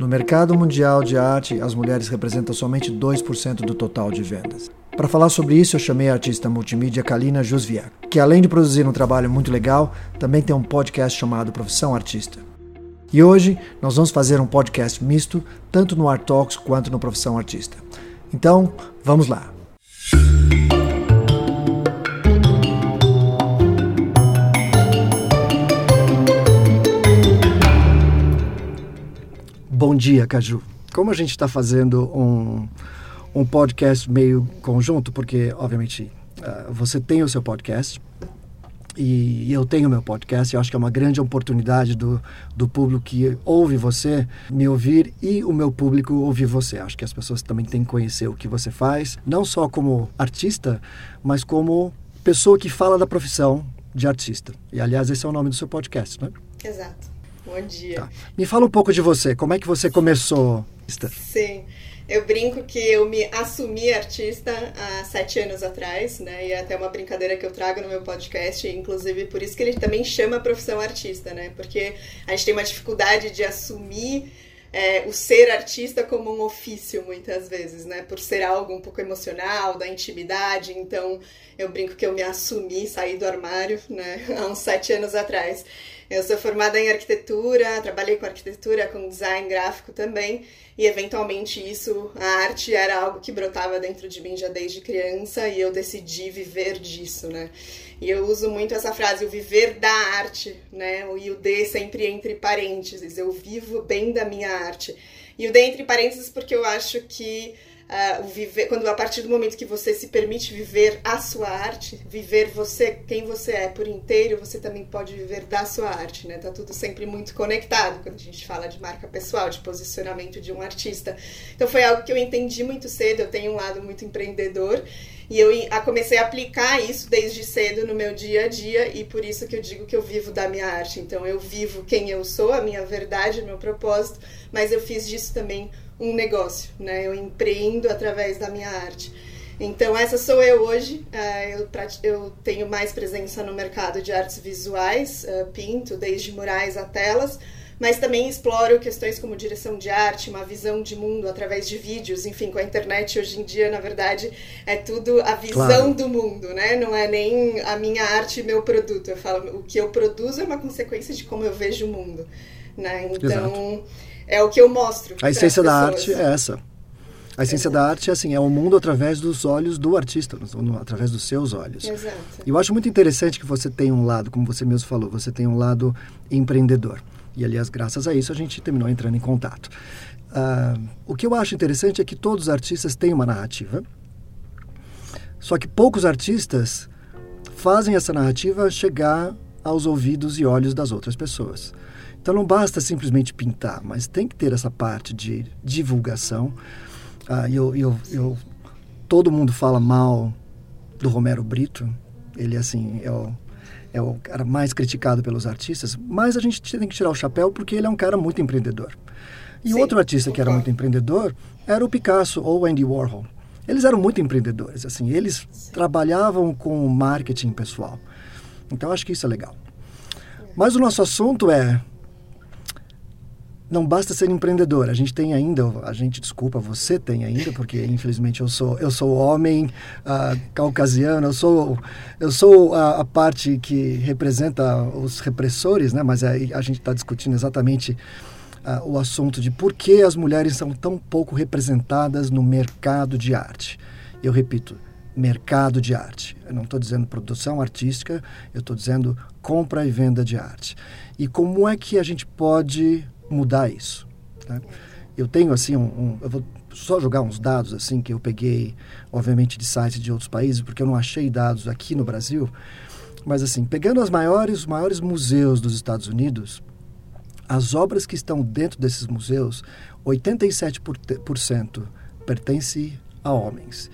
[0.00, 4.70] No mercado mundial de arte, as mulheres representam somente 2% do total de vendas.
[4.96, 8.88] Para falar sobre isso, eu chamei a artista multimídia Kalina Jusviak, que além de produzir
[8.88, 12.38] um trabalho muito legal, também tem um podcast chamado Profissão Artista.
[13.12, 17.36] E hoje nós vamos fazer um podcast misto, tanto no Art Talks quanto no Profissão
[17.36, 17.76] Artista.
[18.32, 18.72] Então,
[19.04, 19.59] vamos lá!
[29.80, 30.62] Bom dia, Caju.
[30.92, 32.68] Como a gente está fazendo um,
[33.34, 37.98] um podcast meio conjunto, porque, obviamente, uh, você tem o seu podcast
[38.94, 42.20] e eu tenho o meu podcast, eu acho que é uma grande oportunidade do,
[42.54, 46.76] do público que ouve você me ouvir e o meu público ouvir você.
[46.76, 50.10] Acho que as pessoas também têm que conhecer o que você faz, não só como
[50.18, 50.78] artista,
[51.24, 51.90] mas como
[52.22, 54.52] pessoa que fala da profissão de artista.
[54.70, 56.30] E, aliás, esse é o nome do seu podcast, né?
[56.62, 57.09] Exato.
[57.44, 57.96] Bom dia.
[57.96, 58.10] Tá.
[58.36, 59.34] Me fala um pouco de você.
[59.34, 60.64] Como é que você começou?
[61.08, 61.64] Sim.
[62.08, 66.48] Eu brinco que eu me assumi artista há sete anos atrás, né?
[66.48, 69.62] E é até uma brincadeira que eu trago no meu podcast, inclusive por isso que
[69.62, 71.52] ele também chama a profissão artista, né?
[71.54, 71.94] Porque
[72.26, 74.32] a gente tem uma dificuldade de assumir
[74.72, 78.02] é, o ser artista como um ofício, muitas vezes, né?
[78.02, 80.72] Por ser algo um pouco emocional, da intimidade.
[80.76, 81.20] Então,
[81.58, 84.24] eu brinco que eu me assumi, saí do armário, né?
[84.36, 85.64] Há uns sete anos atrás.
[86.10, 90.44] Eu sou formada em arquitetura, trabalhei com arquitetura, com design gráfico também,
[90.76, 95.46] e eventualmente isso, a arte era algo que brotava dentro de mim já desde criança
[95.46, 97.48] e eu decidi viver disso, né?
[98.00, 101.04] E eu uso muito essa frase, o viver da arte, né?
[101.16, 104.96] E o D sempre entre parênteses, eu vivo bem da minha arte.
[105.38, 107.54] E o D entre parênteses porque eu acho que
[107.90, 112.00] uh, viver, quando a partir do momento que você se permite viver a sua arte,
[112.08, 116.38] viver você, quem você é por inteiro, você também pode viver da sua arte, né?
[116.38, 120.52] Tá tudo sempre muito conectado quando a gente fala de marca pessoal, de posicionamento de
[120.52, 121.16] um artista.
[121.54, 124.82] Então foi algo que eu entendi muito cedo, eu tenho um lado muito empreendedor
[125.28, 125.50] e eu
[125.84, 129.54] comecei a aplicar isso desde cedo no meu dia a dia e por isso que
[129.54, 131.00] eu digo que eu vivo da minha arte.
[131.00, 134.20] Então eu vivo quem eu sou, a minha verdade, o meu propósito,
[134.52, 137.06] mas eu fiz disso também um negócio, né?
[137.06, 139.12] Eu empreendo através da minha arte.
[139.60, 141.04] Então, essa sou eu hoje.
[141.12, 141.68] Uh,
[142.02, 147.38] eu, tenho mais presença no mercado de artes visuais, uh, pinto desde murais a telas,
[147.78, 152.24] mas também exploro questões como direção de arte, uma visão de mundo através de vídeos.
[152.24, 154.32] Enfim, com a internet hoje em dia, na verdade,
[154.64, 155.94] é tudo a visão claro.
[155.94, 156.76] do mundo, né?
[156.76, 159.08] Não é nem a minha arte e meu produto.
[159.08, 162.26] Eu falo, o que eu produzo é uma consequência de como eu vejo o mundo,
[162.78, 163.10] né?
[163.12, 163.28] Então.
[163.28, 165.16] Exato é o que eu mostro.
[165.20, 166.58] A essência da arte é essa.
[167.36, 167.72] A essência Exato.
[167.72, 170.38] da arte é assim, é o mundo através dos olhos do artista,
[170.80, 171.84] através dos seus olhos.
[171.84, 172.16] Exato.
[172.44, 175.32] E eu acho muito interessante que você tem um lado, como você mesmo falou, você
[175.32, 175.94] tem um lado
[176.30, 177.02] empreendedor.
[177.36, 179.68] E, aliás, graças a isso, a gente terminou entrando em contato.
[180.30, 183.82] Uh, o que eu acho interessante é que todos os artistas têm uma narrativa,
[185.38, 186.88] só que poucos artistas
[187.56, 191.72] fazem essa narrativa chegar aos ouvidos e olhos das outras pessoas.
[192.20, 196.52] Então não basta simplesmente pintar, mas tem que ter essa parte de divulgação.
[197.26, 198.36] Ah, eu, eu, eu,
[199.08, 200.32] todo mundo fala mal
[200.98, 201.88] do Romero Brito.
[202.36, 203.34] Ele assim é o,
[203.92, 207.50] é o cara mais criticado pelos artistas, mas a gente tem que tirar o chapéu
[207.50, 208.96] porque ele é um cara muito empreendedor.
[209.64, 211.34] E Sim, outro artista que era muito empreendedor
[211.66, 213.26] era o Picasso ou o Andy Warhol.
[213.66, 215.72] Eles eram muito empreendedores, assim, eles Sim.
[215.72, 217.98] trabalhavam com marketing pessoal.
[218.70, 219.54] Então acho que isso é legal.
[220.56, 221.80] Mas o nosso assunto é
[223.70, 224.90] não basta ser empreendedor.
[224.90, 228.90] A gente tem ainda, a gente desculpa, você tem ainda, porque infelizmente eu sou eu
[228.90, 231.78] sou homem uh, caucasiano, eu sou
[232.18, 236.02] eu sou a, a, parte que representa os repressores, né?
[236.02, 237.96] Mas aí a gente está discutindo exatamente
[238.64, 243.34] uh, o assunto de por que as mulheres são tão pouco representadas no mercado de
[243.34, 243.78] arte.
[244.22, 244.76] Eu repito,
[245.16, 246.36] mercado de arte.
[246.46, 248.22] Eu não estou dizendo produção artística,
[248.52, 250.76] eu estou dizendo compra e venda de arte.
[251.18, 254.06] E como é que a gente pode mudar isso.
[254.46, 254.60] Tá?
[255.16, 258.74] Eu tenho assim um, um, eu vou só jogar uns dados assim que eu peguei,
[259.12, 262.48] obviamente de sites de outros países, porque eu não achei dados aqui no Brasil.
[263.24, 266.62] Mas assim, pegando as maiores, os maiores museus dos Estados Unidos,
[267.48, 269.62] as obras que estão dentro desses museus,
[270.06, 271.82] 87%
[272.24, 273.90] pertencem a homens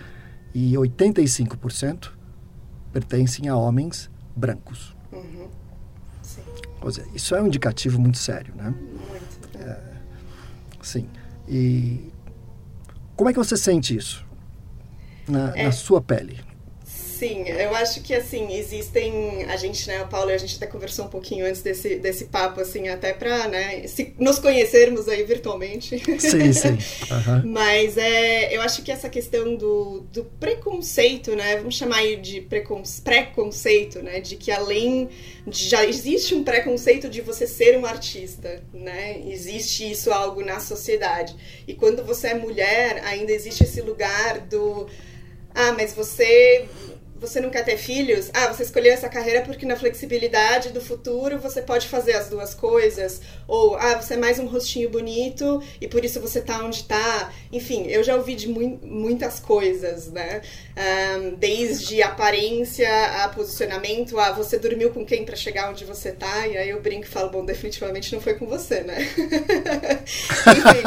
[0.54, 2.10] e 85%
[2.92, 4.94] pertencem a homens brancos.
[5.12, 5.48] Uhum.
[6.22, 6.42] Sim.
[6.90, 8.74] Seja, isso é um indicativo muito sério, né?
[10.86, 11.08] Sim.
[11.48, 12.12] E
[13.16, 14.24] como é que você sente isso
[15.26, 16.38] na, é, na sua pele?
[17.18, 19.44] Sim, eu acho que assim, existem.
[19.44, 22.60] A gente, né, o Paulo, a gente até conversou um pouquinho antes desse, desse papo,
[22.60, 25.98] assim, até pra né, se, nos conhecermos aí virtualmente.
[26.20, 26.76] Sim, sim.
[27.06, 27.52] Uhum.
[27.52, 31.56] Mas é, eu acho que essa questão do, do preconceito, né?
[31.56, 34.20] Vamos chamar aí de preconce, preconceito, né?
[34.20, 35.08] De que além.
[35.46, 39.22] De, já existe um preconceito de você ser um artista, né?
[39.26, 41.34] Existe isso algo na sociedade.
[41.66, 44.86] E quando você é mulher, ainda existe esse lugar do.
[45.54, 46.66] Ah, mas você
[47.18, 48.30] você não quer ter filhos?
[48.32, 52.54] Ah, você escolheu essa carreira porque na flexibilidade do futuro você pode fazer as duas
[52.54, 53.20] coisas.
[53.48, 57.32] Ou, ah, você é mais um rostinho bonito e por isso você tá onde tá.
[57.52, 60.42] Enfim, eu já ouvi de mu muitas coisas, né?
[60.76, 62.88] Um, desde aparência
[63.24, 66.46] a posicionamento, a você dormiu com quem para chegar onde você tá.
[66.46, 68.98] E aí eu brinco e falo, bom, definitivamente não foi com você, né?
[70.46, 70.82] Enfim.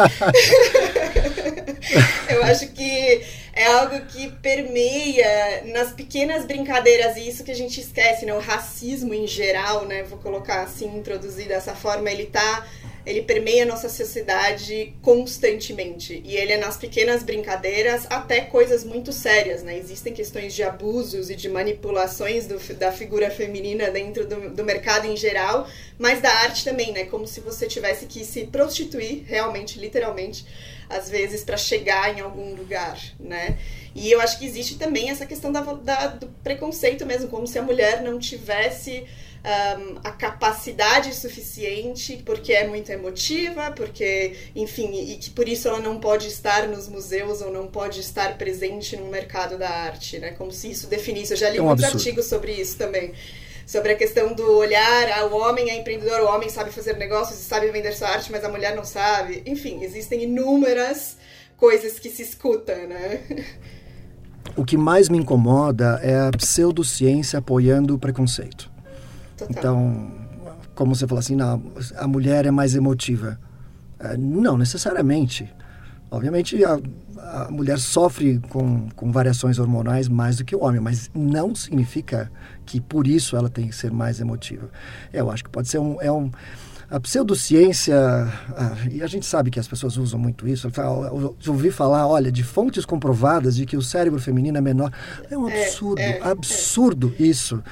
[2.29, 3.23] eu acho que
[3.59, 8.33] é algo que permeia nas pequenas brincadeiras e isso que a gente esquece, né?
[8.33, 10.03] O racismo em geral, né?
[10.03, 12.65] Vou colocar assim, introduzir dessa forma, ele tá
[13.09, 16.21] ele permeia nossa sociedade constantemente.
[16.23, 19.75] E ele é nas pequenas brincadeiras até coisas muito sérias, né?
[19.79, 25.07] Existem questões de abusos e de manipulações do, da figura feminina dentro do, do mercado
[25.07, 25.67] em geral,
[25.97, 27.05] mas da arte também, né?
[27.05, 30.45] Como se você tivesse que se prostituir, realmente, literalmente,
[30.87, 33.57] às vezes, para chegar em algum lugar, né?
[33.95, 37.57] E eu acho que existe também essa questão da, da, do preconceito mesmo, como se
[37.57, 39.03] a mulher não tivesse
[39.43, 45.79] um, a capacidade suficiente, porque é muito emotiva, porque, enfim, e que por isso ela
[45.79, 50.31] não pode estar nos museus ou não pode estar presente no mercado da arte, né?
[50.31, 51.33] Como se isso definisse.
[51.33, 52.01] Eu já li é um muitos absurdo.
[52.01, 53.13] artigos sobre isso também.
[53.65, 57.39] Sobre a questão do olhar, ah, o homem é empreendedor, o homem sabe fazer negócios
[57.39, 59.43] e sabe vender sua arte, mas a mulher não sabe.
[59.45, 61.17] Enfim, existem inúmeras
[61.55, 63.21] coisas que se escutam, né?
[64.55, 68.68] O que mais me incomoda é a pseudociência apoiando o preconceito.
[69.49, 70.11] Então,
[70.75, 71.61] como você falou assim, não,
[71.97, 73.39] a mulher é mais emotiva.
[73.99, 75.53] É, não necessariamente.
[76.11, 76.79] Obviamente, a,
[77.19, 82.31] a mulher sofre com, com variações hormonais mais do que o homem, mas não significa
[82.65, 84.69] que por isso ela tem que ser mais emotiva.
[85.13, 86.01] Eu acho que pode ser um.
[86.01, 86.31] É um
[86.89, 87.95] a pseudociência,
[88.91, 92.43] e a gente sabe que as pessoas usam muito isso, eu ouvi falar, olha, de
[92.43, 94.91] fontes comprovadas de que o cérebro feminino é menor.
[95.29, 97.23] É um é, absurdo, é, é, absurdo é.
[97.23, 97.63] isso.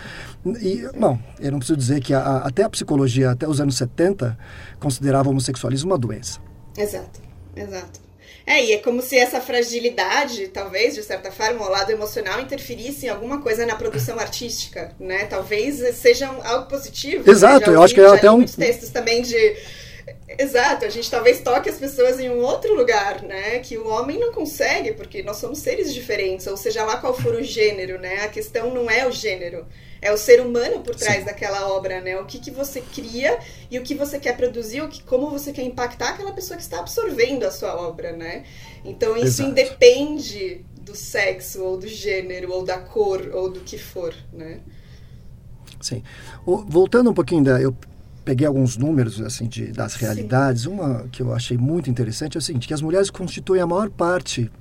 [0.61, 4.37] E, bom, eu não preciso dizer que a, até a psicologia, até os anos 70,
[4.79, 6.39] considerava o homossexualismo uma doença.
[6.77, 7.19] Exato,
[7.55, 8.06] exato.
[8.47, 13.05] É, e é como se essa fragilidade, talvez, de certa forma, o lado emocional interferisse
[13.05, 15.25] em alguma coisa na produção artística, né?
[15.25, 17.25] Talvez seja algo positivo.
[17.25, 17.31] Né?
[17.33, 18.45] Exato, eu acho que é até um...
[18.45, 19.57] textos também de...
[20.39, 23.59] Exato, a gente talvez toque as pessoas em um outro lugar, né?
[23.59, 27.35] Que o homem não consegue, porque nós somos seres diferentes, ou seja lá qual for
[27.35, 28.23] o gênero, né?
[28.23, 29.67] A questão não é o gênero
[30.01, 31.25] é o ser humano por trás Sim.
[31.25, 32.19] daquela obra, né?
[32.19, 33.39] O que, que você cria
[33.69, 36.63] e o que você quer produzir, o que, como você quer impactar aquela pessoa que
[36.63, 38.43] está absorvendo a sua obra, né?
[38.85, 39.49] Então isso Exato.
[39.49, 44.59] independe do sexo ou do gênero ou da cor ou do que for, né?
[45.81, 46.03] Sim.
[46.45, 47.75] O, voltando um pouquinho da eu
[48.23, 50.63] peguei alguns números assim de, das realidades.
[50.63, 50.69] Sim.
[50.69, 53.89] Uma que eu achei muito interessante é o seguinte, que as mulheres constituem a maior
[53.89, 54.51] parte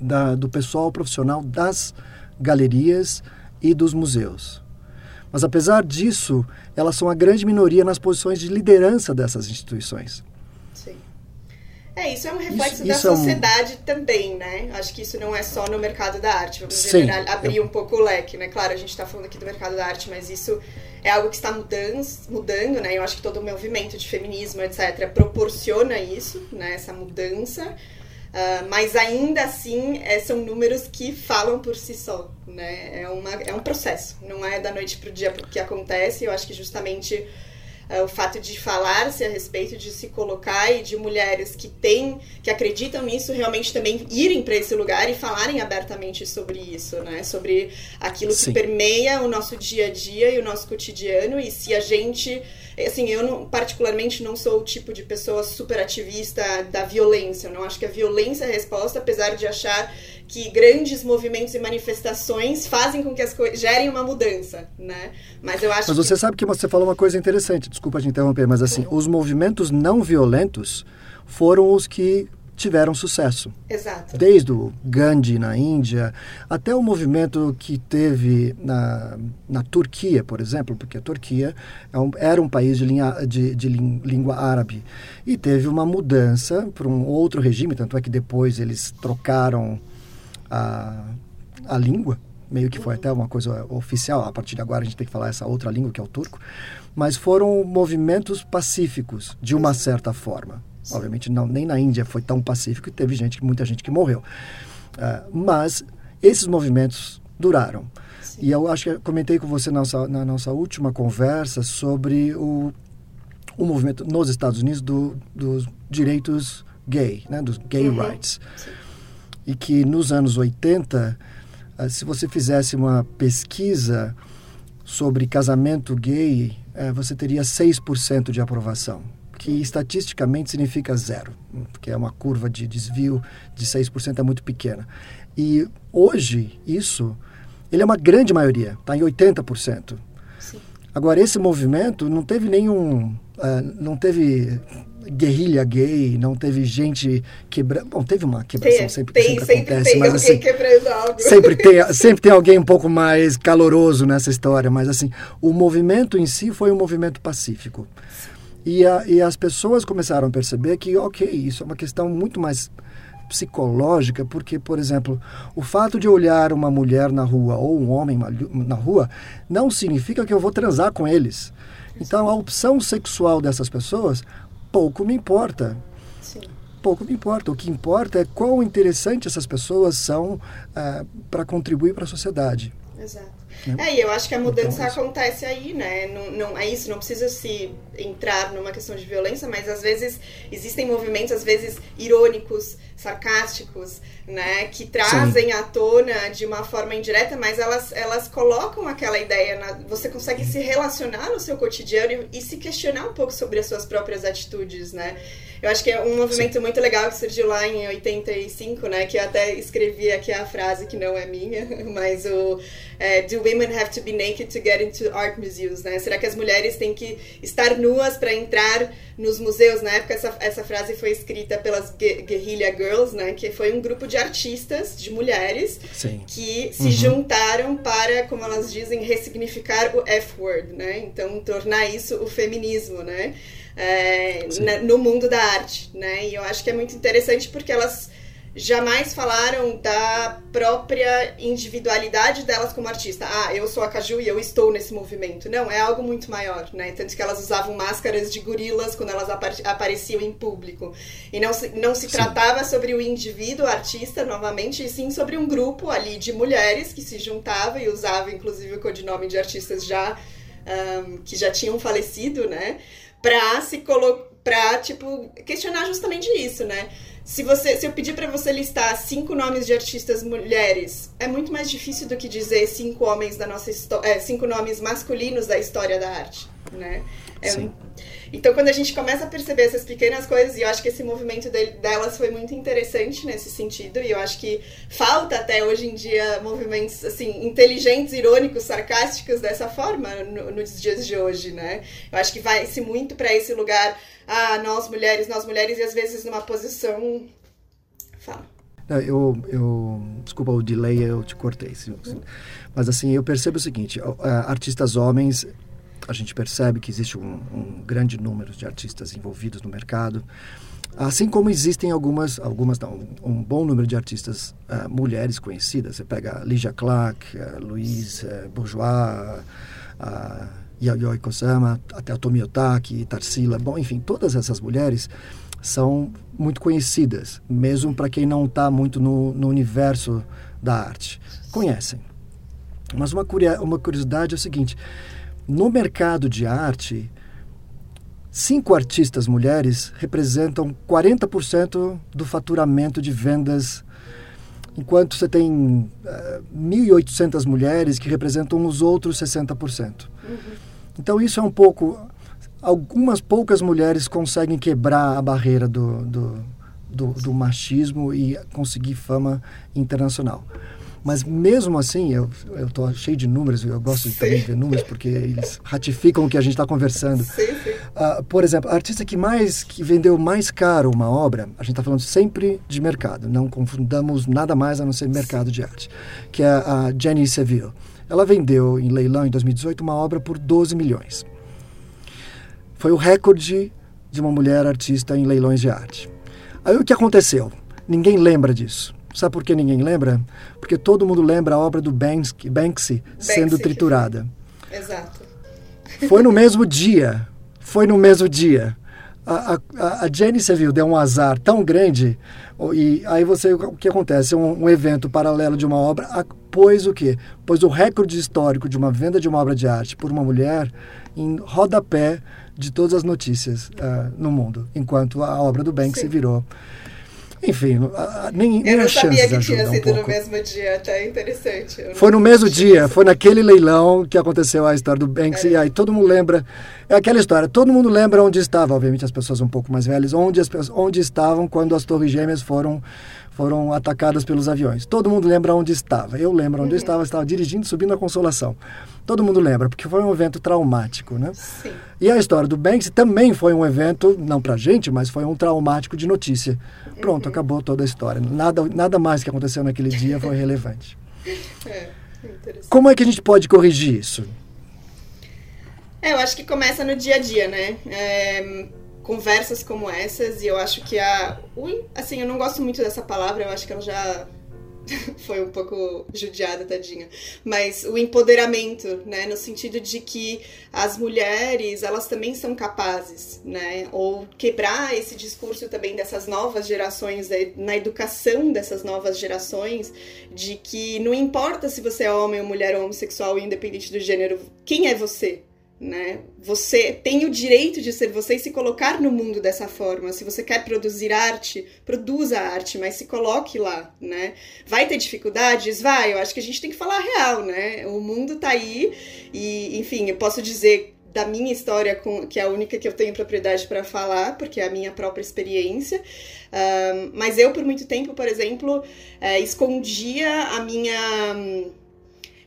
[0.00, 1.94] da, do pessoal profissional das
[2.38, 3.22] galerias
[3.64, 4.62] e dos museus.
[5.32, 6.46] Mas apesar disso,
[6.76, 10.22] elas são a grande minoria nas posições de liderança dessas instituições.
[10.74, 10.96] Sim.
[11.96, 13.84] É, isso é um reflexo isso, da isso sociedade é um...
[13.84, 14.70] também, né?
[14.74, 16.60] Acho que isso não é só no mercado da arte.
[16.60, 17.64] Vamos Sim, general, abrir eu...
[17.64, 18.48] um pouco o leque, né?
[18.48, 20.60] Claro, a gente está falando aqui do mercado da arte, mas isso
[21.02, 22.96] é algo que está mudando, mudando, né?
[22.96, 26.74] Eu acho que todo o movimento de feminismo, etc., proporciona isso, né?
[26.74, 27.74] Essa mudança.
[28.34, 33.02] Uh, mas ainda assim é, são números que falam por si só, né?
[33.02, 36.24] É, uma, é um processo, não é da noite para o dia que acontece.
[36.24, 37.14] Eu acho que justamente
[37.88, 42.18] uh, o fato de falar-se a respeito, de se colocar e de mulheres que têm,
[42.42, 47.22] que acreditam nisso, realmente também irem para esse lugar e falarem abertamente sobre isso, né?
[47.22, 48.46] Sobre aquilo Sim.
[48.46, 52.42] que permeia o nosso dia a dia e o nosso cotidiano e se a gente
[52.78, 57.48] assim, eu não, particularmente não sou o tipo de pessoa super ativista da violência.
[57.48, 59.92] Eu não acho que a violência é a resposta, apesar de achar
[60.26, 65.12] que grandes movimentos e manifestações fazem com que as coisas gerem uma mudança, né?
[65.42, 66.20] Mas eu acho Mas você que...
[66.20, 70.02] sabe que você falou uma coisa interessante, desculpa te interromper, mas assim, os movimentos não
[70.02, 70.84] violentos
[71.26, 73.52] foram os que tiveram sucesso.
[73.68, 74.16] Exato.
[74.16, 76.12] Desde o Gandhi na Índia
[76.48, 79.18] até o movimento que teve na,
[79.48, 81.54] na Turquia, por exemplo, porque a Turquia
[81.92, 84.82] é um, era um país de, linha, de, de língua árabe
[85.26, 89.78] e teve uma mudança para um outro regime, tanto é que depois eles trocaram
[90.50, 91.04] a,
[91.66, 92.18] a língua,
[92.50, 95.12] meio que foi até uma coisa oficial, a partir de agora a gente tem que
[95.12, 96.38] falar essa outra língua que é o turco,
[96.94, 100.62] mas foram movimentos pacíficos, de uma certa forma.
[100.92, 104.22] Obviamente não, nem na Índia foi tão pacífico e teve gente, muita gente que morreu.
[104.96, 105.84] Uh, mas
[106.22, 107.84] esses movimentos duraram.
[108.22, 108.38] Sim.
[108.42, 112.72] E eu acho que comentei com você na nossa, na nossa última conversa sobre o,
[113.56, 118.00] o movimento nos Estados Unidos do, dos direitos gay, né, dos gay uhum.
[118.00, 118.40] rights.
[118.56, 118.70] Sim.
[119.46, 121.18] E que nos anos 80,
[121.78, 124.14] uh, se você fizesse uma pesquisa
[124.84, 131.32] sobre casamento gay, uh, você teria 6% de aprovação que estatisticamente significa zero,
[131.72, 133.22] porque é uma curva de desvio
[133.54, 134.86] de 6% é muito pequena.
[135.36, 137.16] E hoje, isso,
[137.70, 139.96] ele é uma grande maioria, está em 80%.
[140.38, 140.58] Sim.
[140.94, 143.16] Agora, esse movimento não teve nenhum...
[143.36, 144.60] Uh, não teve
[145.10, 147.86] guerrilha gay, não teve gente quebrando.
[147.86, 150.38] Bom, teve uma quebração, tem, sempre, tem, sempre, sempre acontece, tem mas assim.
[150.38, 151.20] Quebrando algo.
[151.20, 155.10] Sempre tem, sempre tem alguém um pouco mais caloroso nessa história, mas assim,
[155.40, 157.86] o movimento em si foi um movimento pacífico.
[158.64, 162.40] E, a, e as pessoas começaram a perceber que, ok, isso é uma questão muito
[162.40, 162.70] mais
[163.28, 165.20] psicológica, porque, por exemplo,
[165.54, 168.18] o fato de olhar uma mulher na rua ou um homem
[168.52, 169.08] na rua
[169.48, 171.52] não significa que eu vou transar com eles.
[172.00, 174.22] Então, a opção sexual dessas pessoas
[174.70, 175.76] pouco me importa.
[176.20, 176.40] Sim.
[176.82, 177.50] Pouco me importa.
[177.50, 180.40] O que importa é quão interessante essas pessoas são uh,
[180.74, 182.72] eh, para contribuir para a sociedade.
[182.98, 183.33] Exato.
[183.66, 183.88] Né?
[183.88, 186.06] É, e eu acho que a mudança então, acontece aí, né?
[186.08, 190.20] Não, não, é isso, não precisa se entrar numa questão de violência, mas às vezes
[190.52, 194.66] existem movimentos, às vezes irônicos, sarcásticos, né?
[194.66, 195.52] Que trazem Sim.
[195.52, 200.44] à tona de uma forma indireta, mas elas, elas colocam aquela ideia, na, você consegue
[200.44, 204.24] se relacionar no seu cotidiano e, e se questionar um pouco sobre as suas próprias
[204.24, 205.16] atitudes, né?
[205.64, 206.58] Eu acho que é um movimento Sim.
[206.58, 209.06] muito legal que surgiu lá em 85, né?
[209.06, 212.60] Que eu até escrevi aqui a frase que não é minha, mas o
[212.98, 215.98] é, Do women have to be naked to get into art museums, né?
[215.98, 219.80] Será que as mulheres têm que estar nuas para entrar nos museus?
[219.80, 223.32] Na época essa, essa frase foi escrita pelas Guerrilla Girls, né?
[223.32, 226.20] Que foi um grupo de artistas, de mulheres, Sim.
[226.26, 226.90] que se uhum.
[226.90, 230.98] juntaram para, como elas dizem, ressignificar o F-word, né?
[230.98, 233.34] Então tornar isso o feminismo, né?
[233.76, 236.26] É, na, no mundo da arte, né?
[236.26, 238.10] E eu acho que é muito interessante porque elas
[238.56, 243.26] jamais falaram da própria individualidade delas como artista.
[243.28, 245.50] Ah, eu sou a Caju e eu estou nesse movimento.
[245.50, 246.92] Não, é algo muito maior, né?
[246.92, 250.94] Tanto que elas usavam máscaras de gorilas quando elas apareciam em público.
[251.32, 255.48] E não se, não se tratava sobre o indivíduo, artista, novamente, e sim sobre um
[255.48, 260.16] grupo ali de mulheres que se juntavam e usavam, inclusive, o codinome de artistas já
[260.64, 262.78] um, que já tinham falecido, né?
[263.24, 266.90] Pra se colocar, tipo, questionar justamente isso, né?
[267.24, 271.50] Se, você, se eu pedir para você listar cinco nomes de artistas mulheres, é muito
[271.50, 273.70] mais difícil do que dizer cinco homens da nossa
[274.02, 277.02] é, cinco nomes masculinos da história da arte, né?
[277.40, 277.72] É Sim.
[278.34, 281.04] Então, quando a gente começa a perceber essas pequenas coisas, e eu acho que esse
[281.04, 285.86] movimento de, delas foi muito interessante nesse sentido, e eu acho que falta até hoje
[285.86, 291.84] em dia movimentos, assim, inteligentes, irônicos, sarcásticos dessa forma no, nos dias de hoje, né?
[292.10, 295.94] Eu acho que vai-se muito para esse lugar, ah, nós mulheres, nós mulheres, e às
[295.94, 297.28] vezes numa posição...
[298.18, 298.44] Fala.
[298.88, 301.72] Eu, eu, desculpa o delay, eu te cortei.
[302.74, 303.98] Mas assim, eu percebo o seguinte:
[304.46, 305.46] artistas homens
[306.06, 310.22] a gente percebe que existe um, um grande número de artistas envolvidos no mercado,
[310.96, 315.96] assim como existem algumas, algumas não, um bom número de artistas uh, mulheres conhecidas.
[315.96, 319.40] Você pega Ligia Clark, uh, Louise uh, Bourgeois,
[320.00, 325.08] uh, Yayoi Kosama, até a Tomi Otaki, Tarsila, bom, enfim, todas essas mulheres
[325.62, 330.22] são muito conhecidas, mesmo para quem não está muito no, no universo
[330.62, 331.20] da arte.
[331.50, 332.00] Conhecem.
[332.94, 333.26] Mas uma,
[333.60, 334.76] uma curiosidade é o seguinte:
[335.46, 337.10] no mercado de arte,
[338.30, 343.84] cinco artistas mulheres representam 40% do faturamento de vendas,
[344.76, 350.06] enquanto você tem uh, eh, 1.800 mulheres que representam os outros 60%.
[350.28, 350.36] Uhum.
[350.98, 351.98] Então, isso é um pouco.
[352.62, 356.44] Algumas poucas mulheres conseguem quebrar a barreira do, do,
[356.88, 359.42] do, do machismo e conseguir fama
[359.74, 360.42] internacional.
[361.04, 362.30] Mas mesmo assim, eu
[362.66, 364.14] estou cheio de números, eu gosto sim.
[364.14, 367.22] também de ver números porque eles ratificam o que a gente está conversando.
[367.22, 367.74] Sim, sim.
[367.94, 371.72] Uh, por exemplo, a artista que mais que vendeu mais caro uma obra, a gente
[371.72, 375.90] está falando sempre de mercado, não confundamos nada mais a não ser mercado de arte,
[376.32, 377.72] que é a Jenny Seville.
[378.08, 381.26] Ela vendeu em leilão em 2018 uma obra por 12 milhões.
[382.76, 383.70] Foi o recorde
[384.10, 386.08] de uma mulher artista em leilões de arte.
[386.64, 387.52] Aí o que aconteceu?
[387.86, 388.93] Ninguém lembra disso.
[389.14, 390.20] Sabe por que ninguém lembra?
[390.58, 394.26] Porque todo mundo lembra a obra do Banksy, Banksy sendo Banksy, triturada.
[394.70, 395.20] Exato.
[396.08, 397.26] Foi no mesmo dia.
[397.60, 398.76] Foi no mesmo dia.
[399.24, 402.18] A, a, a Jenny, viu, deu um azar tão grande.
[402.74, 404.34] E aí você, o que acontece?
[404.34, 407.16] Um, um evento paralelo de uma obra a, pôs o quê?
[407.46, 410.70] Pôs o recorde histórico de uma venda de uma obra de arte por uma mulher
[411.16, 412.20] em rodapé
[412.56, 416.08] de todas as notícias uh, no mundo, enquanto a obra do Banksy Sim.
[416.08, 416.44] virou
[417.46, 417.78] enfim,
[418.32, 421.84] nem, nem Eu não sabia que tinha sido um no mesmo dia, até interessante.
[421.94, 425.50] Foi no mesmo dia, foi naquele leilão que aconteceu a história do Banksy, é.
[425.50, 426.44] e aí todo mundo lembra,
[426.88, 430.12] é aquela história, todo mundo lembra onde estava, obviamente as pessoas um pouco mais velhas,
[430.12, 432.82] onde, as, onde estavam quando as torres gêmeas foram
[433.34, 434.86] foram atacadas pelos aviões.
[434.86, 436.16] Todo mundo lembra onde estava.
[436.16, 436.76] Eu lembro onde uhum.
[436.76, 438.56] eu estava, estava dirigindo, subindo a Consolação.
[439.06, 441.32] Todo mundo lembra, porque foi um evento traumático, né?
[441.34, 441.72] Sim.
[442.00, 445.36] E a história do Banksy também foi um evento, não pra gente, mas foi um
[445.36, 446.58] traumático de notícia.
[447.00, 447.30] Pronto, uhum.
[447.30, 448.20] acabou toda a história.
[448.20, 450.96] Nada, nada mais que aconteceu naquele dia foi relevante.
[451.66, 451.88] É,
[452.68, 454.26] Como é que a gente pode corrigir isso?
[456.02, 457.76] É, eu acho que começa no dia a dia, né?
[457.86, 458.66] É
[459.04, 461.38] conversas como essas e eu acho que a
[461.94, 464.26] assim eu não gosto muito dessa palavra eu acho que ela já
[465.26, 467.08] foi um pouco judiada, tadinha.
[467.44, 469.26] Mas o empoderamento, né?
[469.26, 470.40] No sentido de que
[470.72, 473.88] as mulheres, elas também são capazes, né?
[473.92, 479.92] Ou quebrar esse discurso também dessas novas gerações, na educação dessas novas gerações,
[480.32, 484.40] de que não importa se você é homem ou mulher ou homossexual, independente do gênero,
[484.64, 485.42] quem é você?
[485.84, 486.20] Né?
[486.38, 490.12] Você tem o direito de ser você e se colocar no mundo dessa forma.
[490.14, 494.32] Se você quer produzir arte, produza arte, mas se coloque lá, né?
[494.66, 495.82] Vai ter dificuldades?
[495.82, 496.14] Vai.
[496.14, 497.86] Eu acho que a gente tem que falar real, né?
[497.86, 498.94] O mundo tá aí
[499.32, 503.12] e, enfim, eu posso dizer da minha história, que é a única que eu tenho
[503.12, 506.02] propriedade para falar, porque é a minha própria experiência.
[506.02, 508.82] Um, mas eu, por muito tempo, por exemplo,
[509.20, 511.44] é, escondia a minha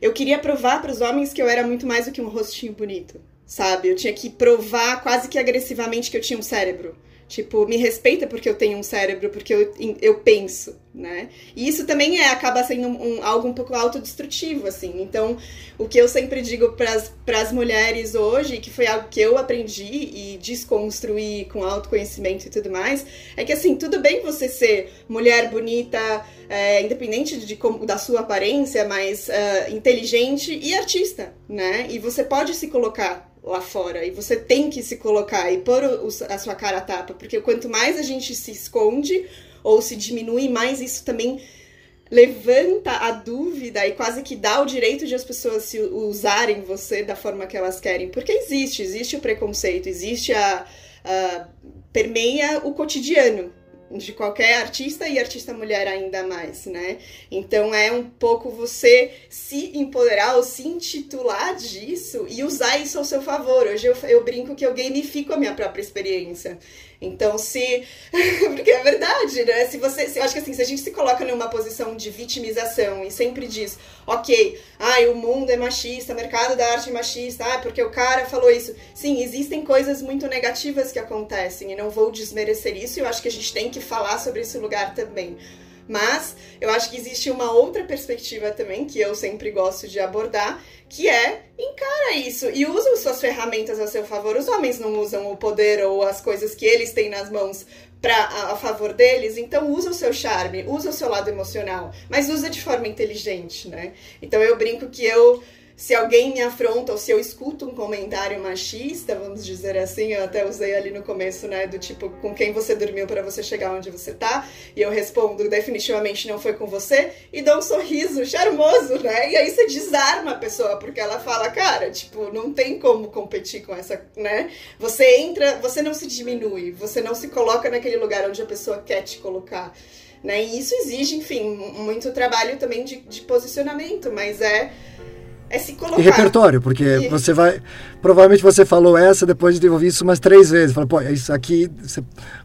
[0.00, 2.72] eu queria provar para os homens que eu era muito mais do que um rostinho
[2.72, 3.88] bonito, sabe?
[3.88, 6.94] Eu tinha que provar quase que agressivamente que eu tinha um cérebro.
[7.26, 11.28] Tipo, me respeita porque eu tenho um cérebro, porque eu, eu penso, né?
[11.54, 15.02] E isso também é, acaba sendo um, algo um pouco autodestrutivo, assim.
[15.02, 15.36] Então,
[15.76, 19.84] o que eu sempre digo para as mulheres hoje, que foi algo que eu aprendi
[19.84, 23.04] e desconstruí com autoconhecimento e tudo mais,
[23.36, 26.00] é que, assim, tudo bem você ser mulher bonita,
[26.48, 31.88] é, independente de como, da sua aparência, mas uh, inteligente e artista, né?
[31.90, 34.04] E você pode se colocar lá fora.
[34.04, 37.40] E você tem que se colocar e pôr o, a sua cara a tapa, porque
[37.40, 39.26] quanto mais a gente se esconde
[39.62, 41.40] ou se diminui, mais isso também
[42.10, 47.02] levanta a dúvida e quase que dá o direito de as pessoas se usarem você
[47.02, 48.08] da forma que elas querem.
[48.08, 50.66] Porque existe, existe o preconceito, existe a,
[51.04, 51.48] a
[51.92, 53.52] permeia o cotidiano
[53.90, 56.98] de qualquer artista e artista mulher ainda mais, né?
[57.30, 63.04] Então é um pouco você se empoderar ou se intitular disso e usar isso ao
[63.04, 63.66] seu favor.
[63.66, 66.58] Hoje eu, eu brinco que eu gamifico a minha própria experiência.
[67.00, 67.84] Então, se.
[68.56, 69.66] Porque é verdade, né?
[69.66, 70.08] Se você.
[70.08, 73.10] Se, eu acho que assim, se a gente se coloca numa posição de vitimização e
[73.10, 77.58] sempre diz, ok, ai, o mundo é machista, o mercado da arte é machista, ah,
[77.58, 78.74] porque o cara falou isso.
[78.94, 83.22] Sim, existem coisas muito negativas que acontecem e não vou desmerecer isso, e eu acho
[83.22, 85.38] que a gente tem que falar sobre esse lugar também.
[85.88, 90.62] Mas eu acho que existe uma outra perspectiva também que eu sempre gosto de abordar,
[90.88, 94.36] que é encara isso e usa suas ferramentas a seu favor.
[94.36, 97.66] Os homens não usam o poder ou as coisas que eles têm nas mãos
[98.00, 101.92] para a, a, favor deles, então usa o seu charme, usa o seu lado emocional,
[102.08, 103.92] mas usa de forma inteligente, né?
[104.22, 105.42] Então eu brinco que eu
[105.78, 110.24] se alguém me afronta ou se eu escuto um comentário machista, vamos dizer assim, eu
[110.24, 113.72] até usei ali no começo, né, do tipo, com quem você dormiu para você chegar
[113.72, 118.26] onde você tá, e eu respondo, definitivamente não foi com você, e dou um sorriso
[118.26, 122.80] charmoso, né, e aí você desarma a pessoa, porque ela fala, cara, tipo, não tem
[122.80, 127.70] como competir com essa, né, você entra, você não se diminui, você não se coloca
[127.70, 129.72] naquele lugar onde a pessoa quer te colocar.
[130.24, 130.42] Né?
[130.42, 134.72] E isso exige, enfim, muito trabalho também de, de posicionamento, mas é
[135.50, 136.00] é se colocar.
[136.00, 137.08] E repertório, porque e...
[137.08, 137.60] você vai.
[138.02, 140.74] Provavelmente você falou essa depois de ouvir isso umas três vezes.
[140.74, 141.70] Fala, pô, isso aqui.
[141.82, 142.02] Você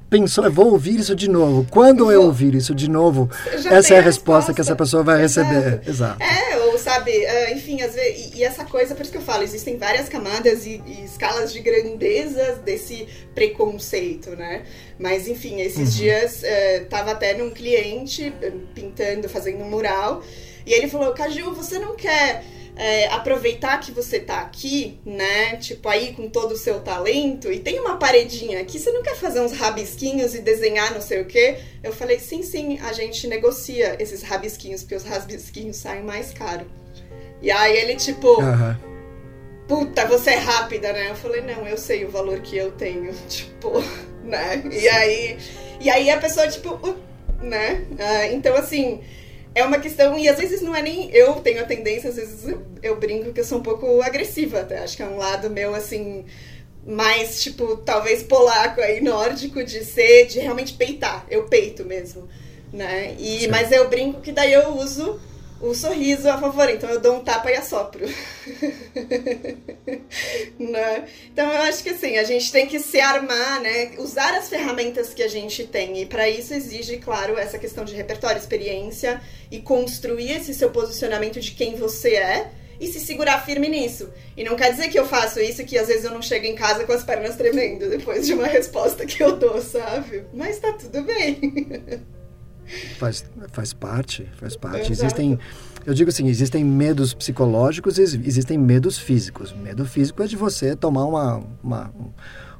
[0.09, 1.65] pensou, vou ouvir isso de novo.
[1.69, 5.03] Quando eu, eu ouvir isso de novo, essa é a resposta, resposta, que essa pessoa
[5.03, 5.49] vai Exato.
[5.49, 5.89] receber.
[5.89, 6.23] Exato.
[6.23, 9.23] É, ou sabe, uh, enfim, às vezes, e, e, essa coisa, por isso que eu
[9.23, 14.63] falo, existem várias camadas e, e escalas de grandeza desse preconceito, né?
[14.99, 15.97] Mas, enfim, esses uhum.
[15.97, 18.31] dias uh, tava até num cliente
[18.75, 20.23] pintando, fazendo um mural,
[20.65, 22.43] e ele falou, Caju, você não quer
[22.75, 25.57] é, aproveitar que você tá aqui, né?
[25.57, 29.15] Tipo, aí com todo o seu talento, e tem uma paredinha aqui, você não quer
[29.15, 31.59] fazer uns rabisquinhos e desenhar não sei o quê?
[31.83, 36.65] Eu falei, sim, sim, a gente negocia esses rabisquinhos, porque os rabisquinhos saem mais caro.
[37.41, 38.37] E aí ele, tipo,
[39.67, 41.09] puta, você é rápida, né?
[41.09, 43.71] Eu falei, não, eu sei o valor que eu tenho, tipo,
[44.23, 44.63] né?
[44.71, 45.37] E aí,
[45.79, 46.97] e aí a pessoa, tipo, uh,
[47.41, 47.85] né?
[47.99, 49.01] Ah, então, assim,
[49.55, 52.47] é uma questão, e às vezes não é nem eu tenho a tendência, às vezes
[52.47, 55.49] eu, eu brinco que eu sou um pouco agressiva até, acho que é um lado
[55.49, 56.25] meu, assim,
[56.85, 62.27] mais, tipo, talvez polaco aí, nórdico, de ser, de realmente peitar, eu peito mesmo,
[62.71, 63.15] né?
[63.19, 63.47] E, Sim.
[63.47, 65.19] mas eu brinco que daí eu uso
[65.63, 68.03] o sorriso a favor, então eu dou um tapa e assopro.
[70.59, 71.05] né?
[71.31, 73.93] Então eu acho que assim, a gente tem que se armar, né?
[73.97, 76.01] Usar as ferramentas que a gente tem.
[76.01, 81.39] E para isso exige, claro, essa questão de repertório, experiência e construir esse seu posicionamento
[81.39, 84.11] de quem você é e se segurar firme nisso.
[84.35, 86.55] E não quer dizer que eu faço isso que às vezes eu não chego em
[86.55, 90.25] casa com as pernas tremendo depois de uma resposta que eu dou, sabe?
[90.33, 91.39] Mas tá tudo bem.
[92.97, 94.91] Faz, faz parte, faz parte.
[94.91, 95.37] Existem,
[95.85, 99.53] eu digo assim, existem medos psicológicos e existem medos físicos.
[99.53, 101.91] Medo físico é de você tomar uma, uma-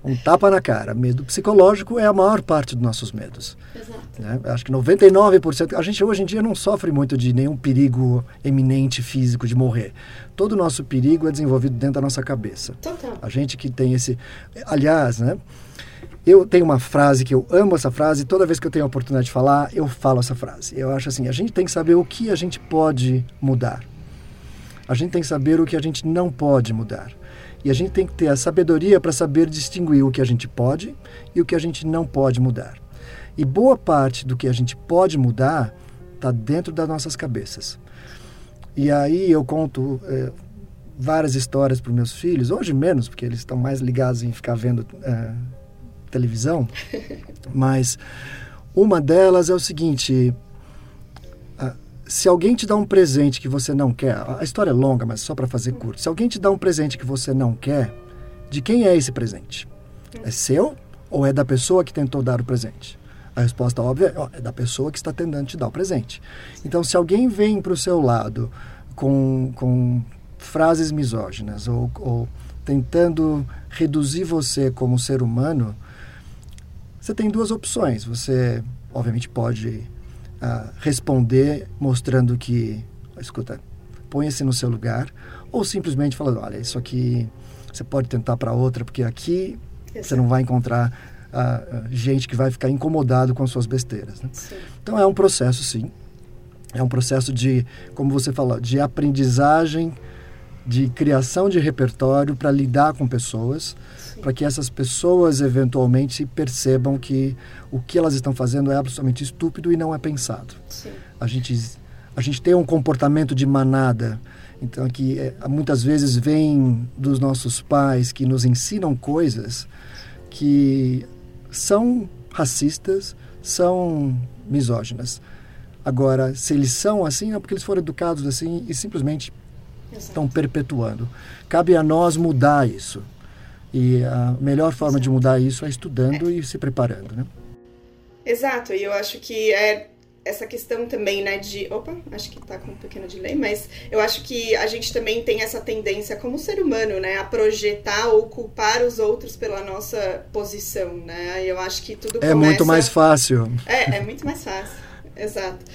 [0.03, 0.93] um, um tapa na cara.
[0.93, 3.57] Medo psicológico é a maior parte dos nossos medos.
[3.73, 3.99] Exato.
[4.19, 4.39] né?
[4.45, 9.01] Acho que 99%, a gente hoje em dia não sofre muito de nenhum perigo eminente
[9.01, 9.93] físico de morrer.
[10.35, 12.73] Todo o nosso perigo é desenvolvido dentro da nossa cabeça.
[12.81, 13.17] Total.
[13.21, 14.17] A gente que tem esse.
[14.65, 15.37] Aliás, né?
[16.25, 18.87] Eu tenho uma frase que eu amo essa frase, toda vez que eu tenho a
[18.87, 20.79] oportunidade de falar, eu falo essa frase.
[20.79, 23.83] Eu acho assim: a gente tem que saber o que a gente pode mudar.
[24.87, 27.11] A gente tem que saber o que a gente não pode mudar.
[27.63, 30.47] E a gente tem que ter a sabedoria para saber distinguir o que a gente
[30.47, 30.95] pode
[31.33, 32.77] e o que a gente não pode mudar.
[33.37, 35.73] E boa parte do que a gente pode mudar
[36.15, 37.79] está dentro das nossas cabeças.
[38.75, 40.31] E aí eu conto eh,
[40.97, 44.85] várias histórias para meus filhos, hoje menos, porque eles estão mais ligados em ficar vendo
[45.01, 45.33] eh,
[46.13, 46.67] televisão,
[47.53, 47.97] mas
[48.75, 50.33] uma delas é o seguinte:
[51.57, 55.05] ah, se alguém te dá um presente que você não quer, a história é longa,
[55.05, 55.99] mas só para fazer curto.
[55.99, 57.93] Se alguém te dá um presente que você não quer,
[58.49, 59.67] de quem é esse presente?
[60.23, 60.75] É seu
[61.09, 62.99] ou é da pessoa que tentou dar o presente?
[63.35, 66.21] A resposta óbvia é, é da pessoa que está tentando te dar o presente.
[66.63, 68.51] Então, se alguém vem para o seu lado
[68.95, 70.03] com, com
[70.37, 72.27] frases misóginas ou, ou
[72.63, 75.75] tentando reduzir você como ser humano,
[77.03, 78.05] você tem duas opções.
[78.05, 78.63] Você,
[78.93, 79.83] obviamente, pode
[80.41, 82.81] ah, responder mostrando que,
[83.19, 83.59] escuta,
[84.09, 85.13] ponha-se no seu lugar,
[85.51, 87.29] ou simplesmente falando, olha, isso aqui
[87.71, 89.59] você pode tentar para outra, porque aqui
[89.93, 90.97] você não vai encontrar
[91.33, 94.21] ah, gente que vai ficar incomodado com as suas besteiras.
[94.21, 94.29] Né?
[94.81, 95.91] Então é um processo, sim.
[96.73, 99.93] É um processo de, como você falou, de aprendizagem,
[100.65, 103.75] de criação de repertório para lidar com pessoas,
[104.21, 107.35] para que essas pessoas eventualmente percebam que
[107.71, 110.53] o que elas estão fazendo é absolutamente estúpido e não é pensado.
[110.69, 110.91] Sim.
[111.19, 111.77] A gente,
[112.15, 114.19] a gente tem um comportamento de manada,
[114.61, 119.67] então que é, muitas vezes vem dos nossos pais que nos ensinam coisas
[120.29, 121.05] que
[121.51, 124.17] são racistas, são
[124.49, 125.21] misóginas.
[125.85, 129.33] Agora, se eles são assim, é porque eles foram educados assim e simplesmente
[129.93, 130.07] Exato.
[130.07, 131.07] estão perpetuando.
[131.47, 133.03] Cabe a nós mudar isso.
[133.73, 137.25] E a melhor forma de mudar isso é estudando e se preparando, né?
[138.25, 139.87] Exato, e eu acho que é
[140.25, 141.67] essa questão também, né, de...
[141.69, 145.21] Opa, acho que tá com um pequeno delay, mas eu acho que a gente também
[145.21, 150.25] tem essa tendência como ser humano, né, a projetar ou culpar os outros pela nossa
[150.31, 152.35] posição, né, eu acho que tudo É começa...
[152.35, 153.51] muito mais fácil.
[153.65, 154.77] É, é muito mais fácil,
[155.17, 155.65] exato.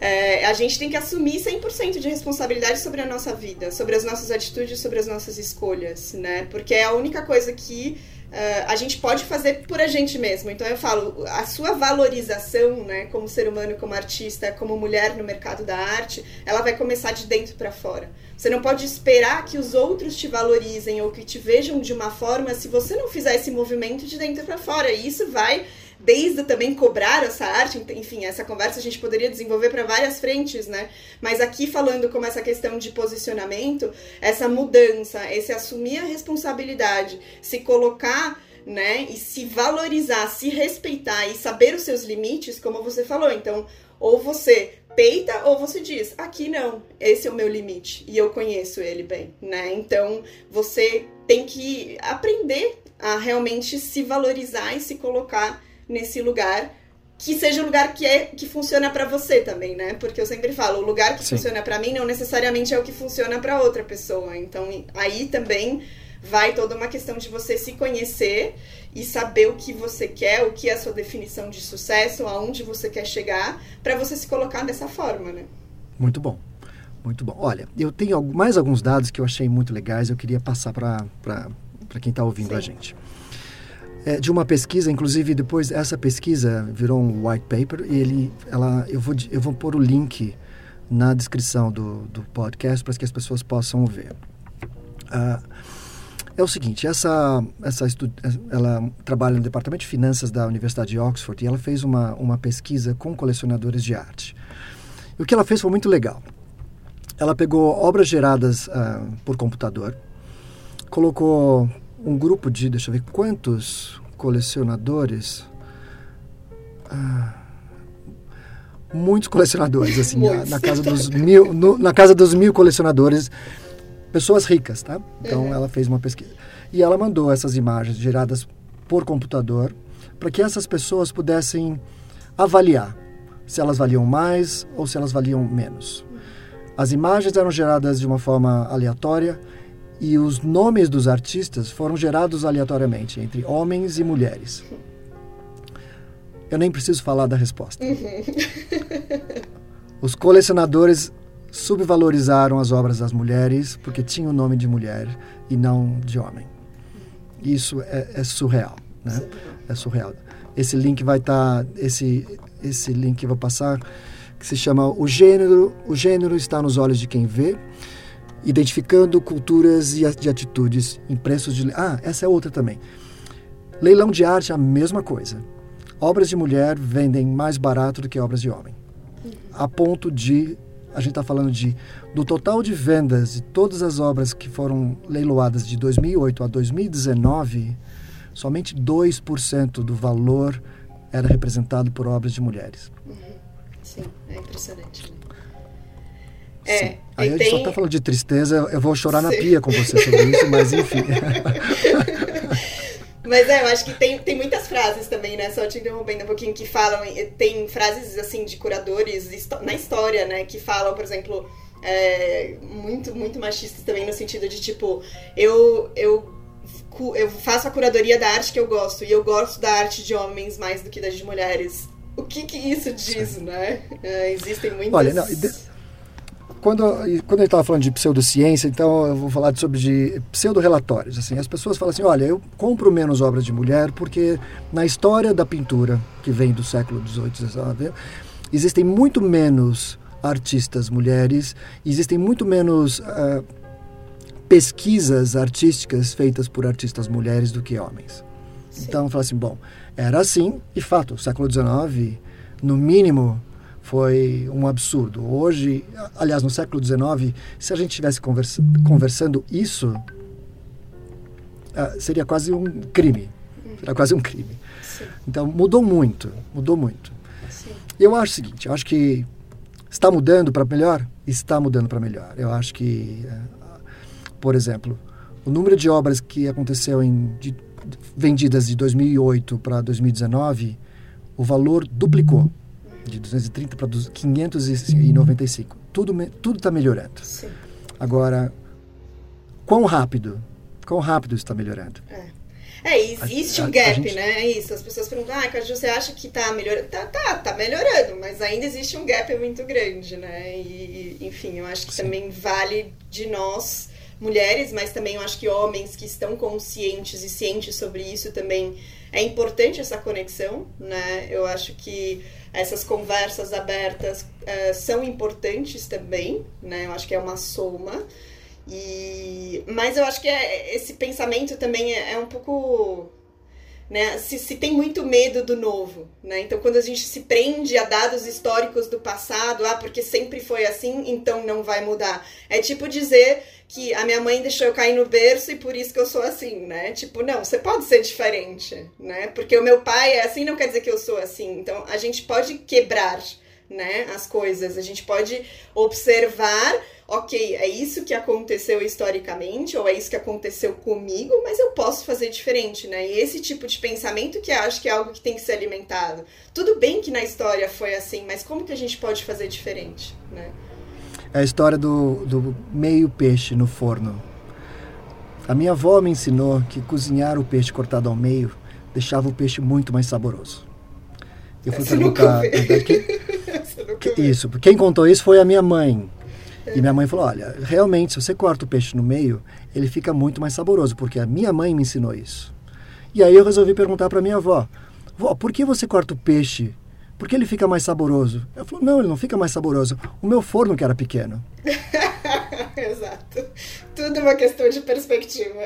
[0.00, 4.04] É, a gente tem que assumir 100% de responsabilidade sobre a nossa vida, sobre as
[4.04, 6.46] nossas atitudes, sobre as nossas escolhas, né?
[6.50, 10.50] Porque é a única coisa que uh, a gente pode fazer por a gente mesmo.
[10.50, 15.24] Então eu falo, a sua valorização, né, como ser humano, como artista, como mulher no
[15.24, 18.10] mercado da arte, ela vai começar de dentro para fora.
[18.36, 22.10] Você não pode esperar que os outros te valorizem ou que te vejam de uma
[22.10, 24.92] forma se você não fizer esse movimento de dentro para fora.
[24.92, 25.66] E isso vai
[26.00, 30.66] desde também cobrar essa arte, enfim, essa conversa a gente poderia desenvolver para várias frentes,
[30.66, 30.88] né?
[31.20, 37.60] Mas aqui falando como essa questão de posicionamento, essa mudança, esse assumir a responsabilidade, se
[37.60, 43.32] colocar, né, e se valorizar, se respeitar e saber os seus limites, como você falou.
[43.32, 43.66] Então,
[43.98, 48.30] ou você peita ou você diz, aqui não, esse é o meu limite e eu
[48.30, 49.72] conheço ele bem, né?
[49.72, 56.74] Então, você tem que aprender a realmente se valorizar e se colocar nesse lugar
[57.16, 59.94] que seja o lugar que é que funciona para você também, né?
[59.94, 61.36] Porque eu sempre falo, o lugar que Sim.
[61.36, 64.36] funciona para mim não necessariamente é o que funciona para outra pessoa.
[64.36, 65.82] Então, aí também
[66.22, 68.54] vai toda uma questão de você se conhecer
[68.94, 72.62] e saber o que você quer, o que é a sua definição de sucesso, aonde
[72.62, 75.44] você quer chegar, para você se colocar dessa forma, né?
[75.98, 76.38] Muito bom.
[77.04, 77.36] Muito bom.
[77.38, 81.04] Olha, eu tenho mais alguns dados que eu achei muito legais, eu queria passar para
[82.00, 82.54] quem está ouvindo Sim.
[82.54, 82.96] a gente.
[84.08, 88.86] É, de uma pesquisa, inclusive depois essa pesquisa virou um white paper e ele, ela,
[88.88, 90.34] eu vou, eu vou pôr o link
[90.90, 94.16] na descrição do, do podcast para que as pessoas possam ver.
[95.10, 95.42] Ah,
[96.38, 97.86] é o seguinte, essa, essa
[98.50, 102.38] ela trabalha no departamento de finanças da Universidade de Oxford e ela fez uma, uma
[102.38, 104.34] pesquisa com colecionadores de arte.
[105.18, 106.22] E o que ela fez foi muito legal.
[107.18, 109.94] Ela pegou obras geradas ah, por computador,
[110.88, 111.68] colocou
[112.04, 115.44] um grupo de, deixa eu ver, quantos colecionadores?
[116.90, 117.34] Ah,
[118.92, 123.30] muitos colecionadores, assim, na, na, casa dos mil, no, na casa dos mil colecionadores,
[124.12, 125.00] pessoas ricas, tá?
[125.20, 125.54] Então uhum.
[125.54, 126.30] ela fez uma pesquisa
[126.72, 128.48] e ela mandou essas imagens geradas
[128.86, 129.74] por computador
[130.18, 131.80] para que essas pessoas pudessem
[132.36, 132.96] avaliar
[133.46, 136.04] se elas valiam mais ou se elas valiam menos.
[136.76, 139.40] As imagens eram geradas de uma forma aleatória
[140.00, 144.64] e os nomes dos artistas foram gerados aleatoriamente entre homens e mulheres.
[146.50, 147.84] Eu nem preciso falar da resposta.
[147.84, 147.94] Uhum.
[150.00, 151.12] Os colecionadores
[151.50, 155.08] subvalorizaram as obras das mulheres porque tinham o nome de mulher
[155.50, 156.46] e não de homem.
[157.42, 159.28] Isso é, é surreal, né?
[159.68, 160.14] É surreal.
[160.56, 162.26] Esse link vai estar, tá, esse
[162.62, 163.78] esse link eu vou passar,
[164.38, 167.56] que se chama o gênero, o gênero está nos olhos de quem vê
[168.44, 171.70] identificando culturas e de atitudes em preços de.
[171.72, 172.78] Ah, essa é outra também.
[173.80, 175.42] Leilão de arte a mesma coisa.
[176.00, 178.74] Obras de mulher vendem mais barato do que obras de homem.
[179.52, 180.56] A ponto de.
[180.94, 181.76] A gente está falando de.
[182.14, 187.76] Do total de vendas de todas as obras que foram leiloadas de 2008 a 2019,
[188.32, 190.60] somente 2% do valor
[191.12, 192.90] era representado por obras de mulheres.
[193.06, 193.16] Uhum.
[193.82, 195.10] Sim, é impressionante.
[195.10, 195.17] Né?
[196.68, 197.50] É, Aí a gente tem...
[197.50, 199.24] só tá falando de tristeza, eu vou chorar Sim.
[199.24, 201.04] na pia com você sobre isso, mas enfim.
[203.28, 205.50] Mas é, eu acho que tem, tem muitas frases também, né?
[205.50, 207.00] Só te interrompendo um pouquinho, que falam.
[207.36, 209.28] Tem frases, assim, de curadores
[209.60, 210.46] na história, né?
[210.46, 211.46] Que falam, por exemplo,
[211.82, 215.02] é, muito, muito machistas também, no sentido de tipo,
[215.36, 216.32] eu, eu,
[217.14, 220.14] eu faço a curadoria da arte que eu gosto, e eu gosto da arte de
[220.14, 221.86] homens mais do que das de mulheres.
[222.16, 223.42] O que que isso diz, Sim.
[223.42, 223.82] né?
[224.02, 224.94] É, existem muitas.
[224.94, 225.26] Olha, não,
[226.60, 226.82] quando,
[227.26, 231.18] quando a gente estava falando de pseudociência, então eu vou falar sobre de pseudo-relatórios.
[231.18, 234.38] Assim, as pessoas falam assim, olha, eu compro menos obras de mulher porque
[234.72, 237.92] na história da pintura, que vem do século XVIII, XIX,
[238.52, 243.44] existem muito menos artistas mulheres, existem muito menos uh,
[244.48, 248.24] pesquisas artísticas feitas por artistas mulheres do que homens.
[248.70, 248.86] Sim.
[248.88, 249.56] Então, fala assim, bom,
[249.96, 252.18] era assim, e fato, o século XIX,
[252.62, 253.40] no mínimo,
[253.88, 255.26] foi um absurdo.
[255.26, 255.82] Hoje,
[256.14, 259.88] aliás, no século XIX, se a gente estivesse conversa conversando isso,
[261.72, 263.30] uh, seria quase um crime.
[263.80, 264.58] Seria quase um crime.
[264.82, 265.04] Sim.
[265.26, 267.10] Então, mudou muito, mudou muito.
[267.48, 267.70] Sim.
[267.98, 269.24] Eu acho o seguinte, eu acho que
[269.88, 271.06] está mudando para melhor?
[271.26, 272.34] Está mudando para melhor.
[272.36, 273.80] Eu acho que, uh,
[274.38, 274.98] por exemplo,
[275.46, 277.56] o número de obras que aconteceu em de,
[278.14, 280.78] vendidas de 2008 para 2019,
[281.38, 282.52] o valor duplicou
[283.08, 285.76] de 230 para 595.
[285.92, 287.20] Tudo tudo está melhorando.
[287.22, 287.50] Sim.
[287.98, 288.52] Agora,
[289.66, 290.42] quão rápido?
[290.86, 292.00] Quão rápido está melhorando?
[292.08, 292.38] É.
[292.84, 294.14] É, existe a, um gap, gente...
[294.14, 294.42] né?
[294.42, 294.72] É isso.
[294.72, 296.88] As pessoas perguntam, ah, Caju, você acha que tá melhorando?
[296.88, 300.56] Tá, tá, tá melhorando, mas ainda existe um gap muito grande, né?
[300.56, 302.04] E, enfim, eu acho que Sim.
[302.04, 303.88] também vale de nós,
[304.20, 308.76] mulheres, mas também eu acho que homens que estão conscientes e cientes sobre isso também
[309.12, 311.28] é importante essa conexão, né?
[311.30, 316.86] Eu acho que essas conversas abertas uh, são importantes também, né?
[316.86, 318.06] Eu acho que é uma soma.
[318.66, 319.62] E...
[319.66, 323.10] Mas eu acho que é, esse pensamento também é, é um pouco.
[323.88, 324.18] Né?
[324.18, 326.40] Se, se, tem muito medo do novo, né?
[326.40, 330.66] Então, quando a gente se prende a dados históricos do passado, ah, porque sempre foi
[330.66, 332.26] assim, então não vai mudar.
[332.50, 335.92] É tipo dizer que a minha mãe deixou eu cair no berço e por isso
[335.92, 336.92] que eu sou assim, né?
[336.92, 339.28] Tipo, não, você pode ser diferente, né?
[339.28, 341.58] Porque o meu pai é assim, não quer dizer que eu sou assim.
[341.58, 343.22] Então, a gente pode quebrar,
[343.68, 344.78] né, as coisas.
[344.78, 350.74] A gente pode observar ok, é isso que aconteceu historicamente, ou é isso que aconteceu
[350.74, 353.08] comigo, mas eu posso fazer diferente, né?
[353.08, 356.22] E esse tipo de pensamento que acho que é algo que tem que ser alimentado.
[356.52, 360.14] Tudo bem que na história foi assim, mas como que a gente pode fazer diferente,
[360.30, 360.50] né?
[361.32, 364.22] É a história do, do meio peixe no forno.
[365.46, 368.54] A minha avó me ensinou que cozinhar o peixe cortado ao meio
[368.92, 370.66] deixava o peixe muito mais saboroso.
[371.64, 372.42] Eu fui perguntar.
[372.42, 373.20] Que,
[373.96, 376.08] que, isso, quem contou isso foi a minha mãe.
[376.74, 379.42] E minha mãe falou: olha, realmente, se você corta o peixe no meio,
[379.74, 382.54] ele fica muito mais saboroso, porque a minha mãe me ensinou isso.
[383.14, 384.68] E aí eu resolvi perguntar para minha avó:
[385.16, 386.74] vó, por que você corta o peixe?
[387.18, 388.46] Por que ele fica mais saboroso?
[388.54, 389.98] Ela falou: não, ele não fica mais saboroso.
[390.22, 391.44] O meu forno que era pequeno.
[392.76, 393.44] Exato.
[393.94, 395.60] Tudo uma questão de perspectiva.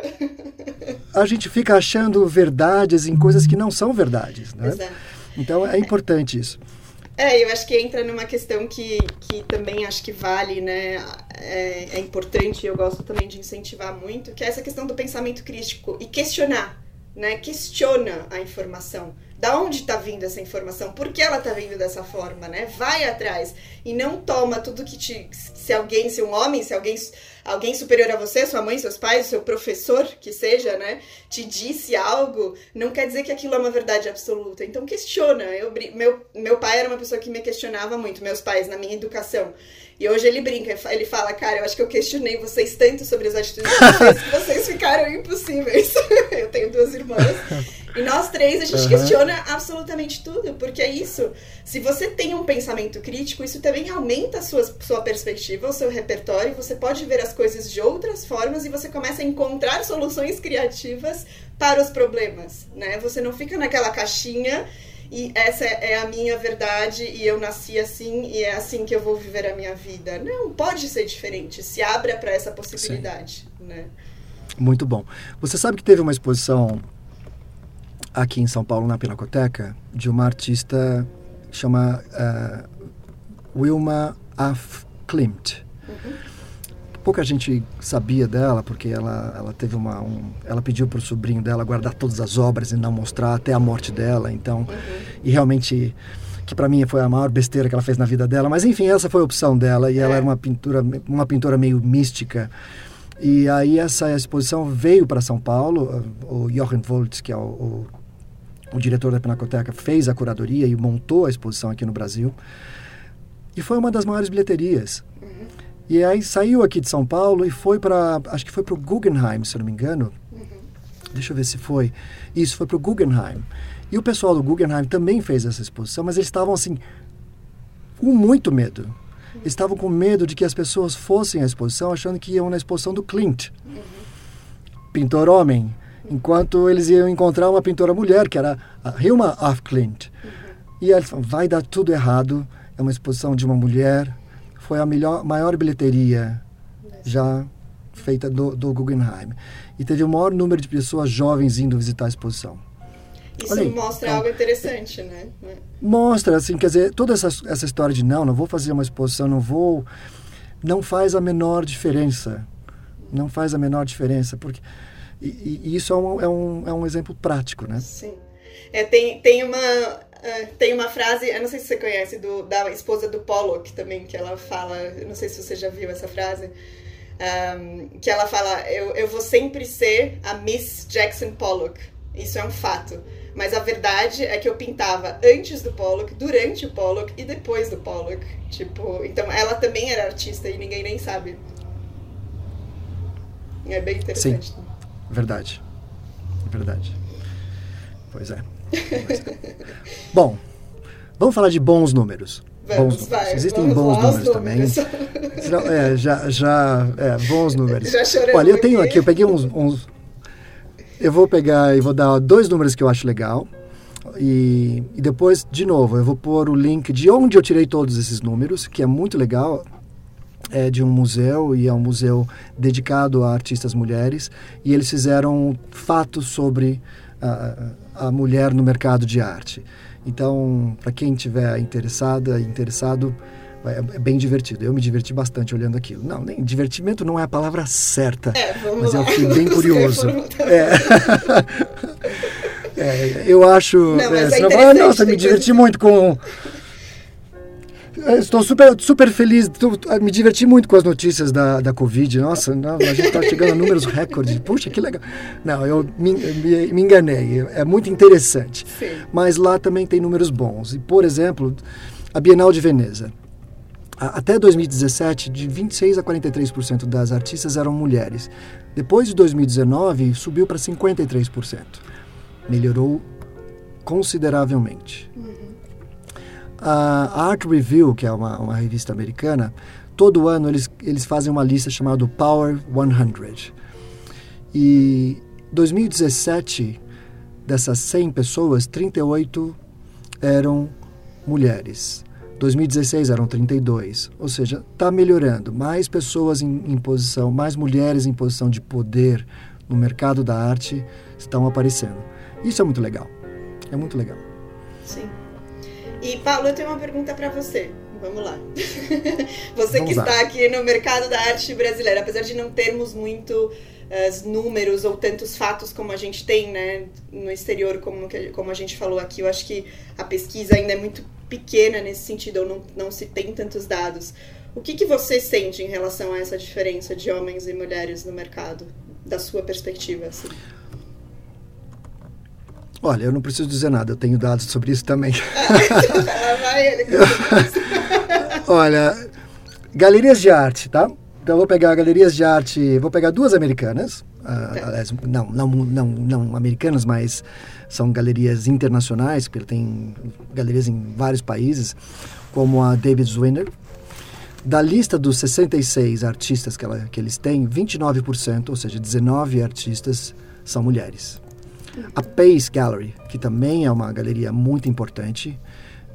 [1.14, 4.68] A gente fica achando verdades em coisas que não são verdades, né?
[4.68, 4.92] Exato.
[5.36, 6.58] Então é importante isso.
[7.16, 10.96] É, eu acho que entra numa questão que, que também acho que vale, né?
[11.34, 14.94] É, é importante e eu gosto também de incentivar muito, que é essa questão do
[14.94, 16.82] pensamento crítico e questionar,
[17.14, 17.36] né?
[17.36, 19.14] Questiona a informação.
[19.38, 20.92] Da onde está vindo essa informação?
[20.92, 22.66] Por que ela está vindo dessa forma, né?
[22.78, 26.96] Vai atrás e não toma tudo que te, se alguém, se um homem, se alguém
[27.44, 31.96] alguém superior a você, sua mãe, seus pais, seu professor, que seja, né, te disse
[31.96, 34.64] algo, não quer dizer que aquilo é uma verdade absoluta.
[34.64, 35.44] Então questiona.
[35.44, 38.94] Eu, meu, meu pai era uma pessoa que me questionava muito, meus pais, na minha
[38.94, 39.52] educação.
[39.98, 43.28] E hoje ele brinca, ele fala, cara, eu acho que eu questionei vocês tanto sobre
[43.28, 45.92] as atitudes de vocês que vocês ficaram impossíveis.
[46.32, 47.36] eu tenho duas irmãs.
[47.94, 48.88] E nós três, a gente uhum.
[48.88, 51.30] questiona absolutamente tudo, porque é isso.
[51.64, 55.90] Se você tem um pensamento crítico, isso também aumenta a sua, sua perspectiva, o seu
[55.90, 60.40] repertório, você pode ver as coisas de outras formas e você começa a encontrar soluções
[60.40, 61.26] criativas
[61.58, 62.98] para os problemas, né?
[62.98, 64.66] Você não fica naquela caixinha
[65.14, 69.00] e essa é a minha verdade e eu nasci assim e é assim que eu
[69.02, 70.18] vou viver a minha vida.
[70.18, 71.62] Não, pode ser diferente.
[71.62, 73.66] Se abra para essa possibilidade, Sim.
[73.66, 73.84] né?
[74.58, 75.04] Muito bom.
[75.38, 76.80] Você sabe que teve uma exposição
[78.14, 81.06] aqui em São Paulo, na Pinacoteca, de uma artista
[81.50, 82.68] chama uh,
[83.54, 85.62] Wilma Af Klimt.
[87.04, 91.42] Pouca gente sabia dela porque ela, ela teve uma um, ela pediu para o sobrinho
[91.42, 94.32] dela guardar todas as obras e não mostrar até a morte dela.
[94.32, 94.66] Então, uhum.
[95.24, 95.94] e realmente
[96.46, 98.48] que para mim foi a maior besteira que ela fez na vida dela.
[98.48, 100.02] Mas enfim, essa foi a opção dela e é.
[100.02, 102.50] ela era uma pintura uma pintora meio mística.
[103.20, 106.04] E aí essa exposição veio para São Paulo.
[106.28, 107.86] O Jochen Voltz, que é o, o
[108.72, 112.32] o diretor da Pinacoteca fez a curadoria e montou a exposição aqui no Brasil.
[113.54, 115.04] E foi uma das maiores bilheterias.
[115.88, 118.76] E aí saiu aqui de São Paulo e foi para, acho que foi para o
[118.76, 120.12] Guggenheim, se eu não me engano.
[120.32, 120.40] Uhum.
[121.12, 121.92] Deixa eu ver se foi.
[122.34, 123.42] Isso, foi para o Guggenheim.
[123.90, 126.78] E o pessoal do Guggenheim também fez essa exposição, mas eles estavam assim,
[127.98, 128.92] com muito medo.
[129.34, 132.56] Eles estavam com medo de que as pessoas fossem à exposição achando que iam na
[132.56, 133.50] exposição do Clint.
[133.66, 133.82] Uhum.
[134.92, 135.74] Pintor homem,
[136.10, 140.06] enquanto eles iam encontrar uma pintora mulher, que era a Hilma af Klint.
[140.06, 140.30] Uhum.
[140.80, 144.14] E eles falaram, vai dar tudo errado, é uma exposição de uma mulher,
[144.62, 146.40] foi a melhor, maior bilheteria
[147.04, 147.44] já
[147.92, 149.30] feita do, do Guggenheim.
[149.78, 152.58] E teve o maior número de pessoas jovens indo visitar a exposição.
[153.42, 155.28] Isso aí, mostra então, algo interessante, né?
[155.80, 159.26] Mostra, assim, quer dizer, toda essa, essa história de não, não vou fazer uma exposição,
[159.26, 159.84] não vou...
[160.62, 162.46] Não faz a menor diferença.
[163.12, 164.60] Não faz a menor diferença, porque
[165.20, 167.78] e, e isso é um, é, um, é um exemplo prático, né?
[167.80, 168.14] Sim.
[168.72, 172.42] É, tem, tem uma uh, tem uma frase, eu não sei se você conhece, do,
[172.42, 175.90] da esposa do Pollock também, que ela fala, eu não sei se você já viu
[175.90, 176.50] essa frase,
[177.58, 181.80] um, que ela fala, eu, eu vou sempre ser a Miss Jackson Pollock.
[182.14, 183.02] Isso é um fato.
[183.34, 187.70] Mas a verdade é que eu pintava antes do Pollock, durante o Pollock e depois
[187.70, 188.24] do Pollock.
[188.50, 191.38] Tipo, então ela também era artista e ninguém nem sabe.
[193.66, 194.48] É bem interessante.
[194.48, 194.64] Sim.
[195.10, 195.62] Verdade.
[196.50, 196.94] Verdade.
[198.10, 198.42] Pois é.
[200.12, 200.36] Bom,
[201.18, 202.42] vamos falar de bons números.
[202.66, 204.62] Vamos, bons vai, Existem bons números, números, também.
[205.72, 207.90] é, já, já, é, bons números.
[207.90, 208.02] Já
[208.34, 209.88] Olha, eu tenho aqui, eu peguei uns, uns,
[211.00, 213.46] Eu vou pegar e vou dar dois números que eu acho legal.
[214.18, 217.96] E, e depois, de novo, eu vou pôr o link de onde eu tirei todos
[217.96, 219.64] esses números, que é muito legal
[220.50, 224.30] é de um museu e é um museu dedicado a artistas mulheres
[224.64, 226.80] e eles fizeram fatos sobre
[227.20, 229.62] a, a mulher no mercado de arte.
[230.06, 233.14] Então, para quem tiver interessada, interessado,
[233.64, 234.64] é, bem divertido.
[234.64, 236.02] Eu me diverti bastante olhando aquilo.
[236.02, 239.00] Não, nem divertimento não é a palavra certa, é, mas lá.
[239.00, 240.08] eu fiquei bem curioso.
[240.40, 240.70] É.
[242.80, 243.22] é.
[243.26, 243.78] eu acho.
[243.78, 246.18] Não, é, é nossa, me diverti muito com
[248.18, 249.50] Estou super, super feliz,
[250.00, 252.20] me diverti muito com as notícias da, da Covid.
[252.20, 254.38] Nossa, não, a gente está chegando a números recordes.
[254.40, 255.00] Puxa, que legal.
[255.44, 257.40] Não, eu me, me, me enganei.
[257.50, 258.66] É muito interessante.
[258.78, 258.90] Sim.
[259.12, 260.74] Mas lá também tem números bons.
[260.74, 261.54] E, por exemplo,
[262.12, 263.12] a Bienal de Veneza.
[263.96, 268.28] Até 2017, de 26 a 43% das artistas eram mulheres.
[268.74, 271.58] Depois de 2019, subiu para 53%.
[272.48, 273.00] Melhorou
[273.84, 275.10] consideravelmente.
[275.16, 275.31] Uhum.
[276.64, 279.52] A Art Review, que é uma, uma revista americana,
[279.96, 283.52] todo ano eles, eles fazem uma lista chamada Power 100.
[284.54, 285.18] E
[285.52, 286.80] 2017,
[287.46, 289.54] dessas 100 pessoas, 38
[290.20, 290.68] eram
[291.26, 292.04] mulheres.
[292.38, 295.52] 2016 eram 32, ou seja, está melhorando.
[295.52, 299.26] Mais pessoas em, em, posição, mais mulheres em posição de poder
[299.68, 300.84] no mercado da arte
[301.18, 301.98] estão aparecendo.
[302.44, 303.08] Isso é muito legal.
[303.70, 304.18] É muito legal.
[304.84, 305.08] Sim.
[306.02, 307.70] E Paulo, eu tenho uma pergunta para você.
[308.00, 308.36] Vamos lá.
[309.54, 310.02] você Vamos que lá.
[310.02, 314.96] está aqui no mercado da arte brasileira, apesar de não termos muito uh, números ou
[314.96, 319.20] tantos fatos como a gente tem, né, no exterior, como, como a gente falou aqui,
[319.20, 319.64] eu acho que
[319.96, 324.12] a pesquisa ainda é muito pequena nesse sentido, ou não, não se tem tantos dados.
[324.56, 328.12] O que, que você sente em relação a essa diferença de homens e mulheres no
[328.12, 328.66] mercado,
[329.06, 330.06] da sua perspectiva?
[330.06, 330.28] Assim?
[332.82, 335.12] Olha, eu não preciso dizer nada, eu tenho dados sobre isso também.
[338.48, 339.08] Olha,
[339.74, 340.90] galerias de arte, tá?
[341.22, 345.86] Então eu vou pegar galerias de arte, vou pegar duas americanas, uh, não, não, não,
[345.86, 347.22] não americanas, mas
[347.68, 349.94] são galerias internacionais, porque tem
[350.34, 351.76] galerias em vários países,
[352.32, 353.48] como a David Zwinner.
[354.44, 360.12] Da lista dos 66 artistas que, ela, que eles têm, 29%, ou seja, 19 artistas
[360.44, 361.21] são mulheres.
[361.94, 365.38] A Pace Gallery, que também é uma galeria muito importante,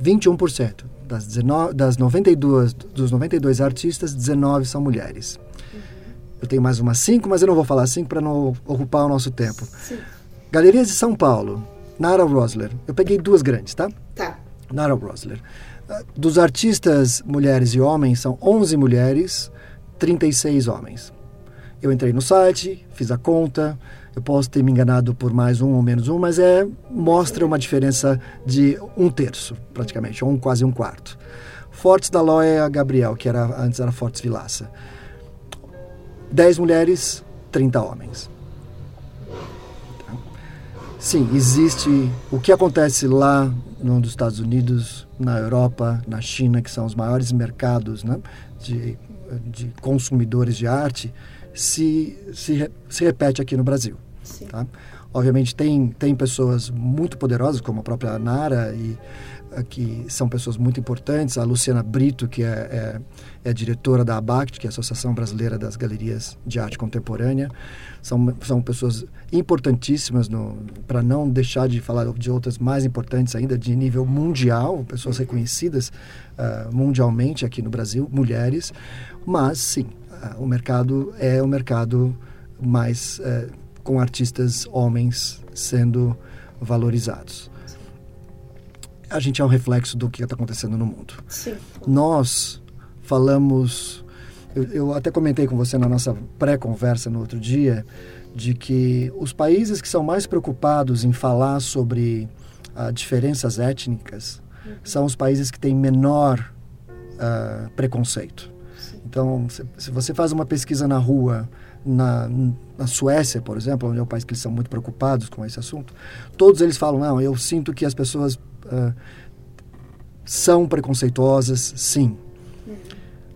[0.02, 0.86] 21%.
[1.08, 5.40] Das, 19, das 92, dos 92 artistas, 19 são mulheres.
[5.74, 5.80] Uhum.
[6.42, 9.10] Eu tenho mais umas 5, mas eu não vou falar 5 para não ocupar o
[9.10, 9.66] nosso tempo.
[9.66, 9.98] Sim.
[10.52, 11.66] Galerias de São Paulo,
[11.98, 12.72] Nara Rosler.
[12.86, 13.90] Eu peguei duas grandes, tá?
[14.16, 14.38] Tá.
[14.72, 15.40] Nara Rosler.
[15.90, 19.52] Ah, dos artistas mulheres e homens, são 11 mulheres,
[19.98, 21.14] 36 homens.
[21.82, 23.78] Eu entrei no site, fiz a conta,
[24.18, 27.60] eu posso ter me enganado por mais um ou menos um, mas é mostra uma
[27.60, 31.20] diferença de um terço, praticamente, ou um, quase um quarto.
[31.70, 34.72] Fortes da Loia Gabriel, que era antes era Fortes Vilaça.
[36.32, 38.28] Dez mulheres, 30 homens.
[40.98, 46.88] Sim, existe o que acontece lá nos Estados Unidos, na Europa, na China, que são
[46.88, 48.18] os maiores mercados né,
[48.60, 48.98] de,
[49.46, 51.14] de consumidores de arte,
[51.54, 53.96] se, se, se repete aqui no Brasil.
[54.50, 54.66] Tá?
[55.14, 58.98] Obviamente tem, tem pessoas muito poderosas, como a própria Nara, e
[59.58, 61.38] uh, que são pessoas muito importantes.
[61.38, 63.02] A Luciana Brito, que é, é,
[63.50, 67.50] é diretora da ABACT, que é a Associação Brasileira das Galerias de Arte Contemporânea.
[68.02, 70.30] São, são pessoas importantíssimas,
[70.86, 75.92] para não deixar de falar de outras mais importantes ainda, de nível mundial, pessoas reconhecidas
[76.38, 78.74] uh, mundialmente aqui no Brasil, mulheres.
[79.26, 82.16] Mas, sim, uh, o mercado é o mercado
[82.60, 83.52] mais uh,
[83.88, 86.14] com artistas homens sendo
[86.60, 87.50] valorizados.
[89.10, 91.14] A gente é um reflexo do que está acontecendo no mundo.
[91.26, 91.56] Sim.
[91.88, 92.62] Nós
[93.02, 94.04] falamos,
[94.54, 97.86] eu, eu até comentei com você na nossa pré-conversa no outro dia,
[98.36, 102.28] de que os países que são mais preocupados em falar sobre
[102.76, 104.74] uh, diferenças étnicas uhum.
[104.84, 106.54] são os países que têm menor
[107.14, 108.52] uh, preconceito.
[108.78, 109.00] Sim.
[109.06, 111.48] Então, se, se, você faz uma pesquisa na rua
[111.88, 112.30] na,
[112.78, 115.58] na Suécia, por exemplo, onde é um país que eles são muito preocupados com esse
[115.58, 115.94] assunto,
[116.36, 118.94] todos eles falam, não, eu sinto que as pessoas uh,
[120.26, 122.18] são preconceituosas, sim.
[122.68, 122.76] Uhum.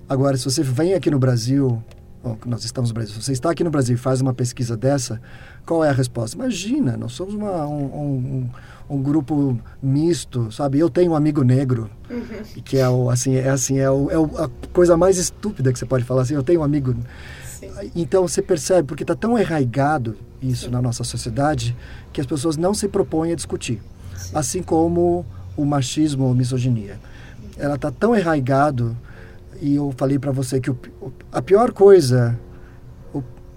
[0.10, 1.82] Agora, se você vem aqui no Brasil,
[2.22, 4.76] bom, nós estamos no Brasil, se você está aqui no Brasil e faz uma pesquisa
[4.76, 5.22] dessa,
[5.66, 6.36] qual é a resposta?
[6.36, 8.49] Imagina, nós somos uma, um, um,
[8.89, 10.80] um, grupo misto, sabe?
[10.80, 12.62] Eu tenho um amigo negro, uhum.
[12.66, 15.86] que é o, assim, é assim, é, o, é a coisa mais estúpida que você
[15.86, 16.93] pode falar assim, eu tenho um amigo
[17.95, 20.72] então você percebe, porque está tão arraigado isso Sim.
[20.72, 21.76] na nossa sociedade,
[22.12, 23.82] que as pessoas não se propõem a discutir.
[24.16, 24.32] Sim.
[24.34, 26.99] Assim como o machismo ou misoginia.
[27.57, 28.97] Ela está tão arraigado,
[29.62, 30.78] e eu falei para você que o,
[31.32, 32.38] a pior coisa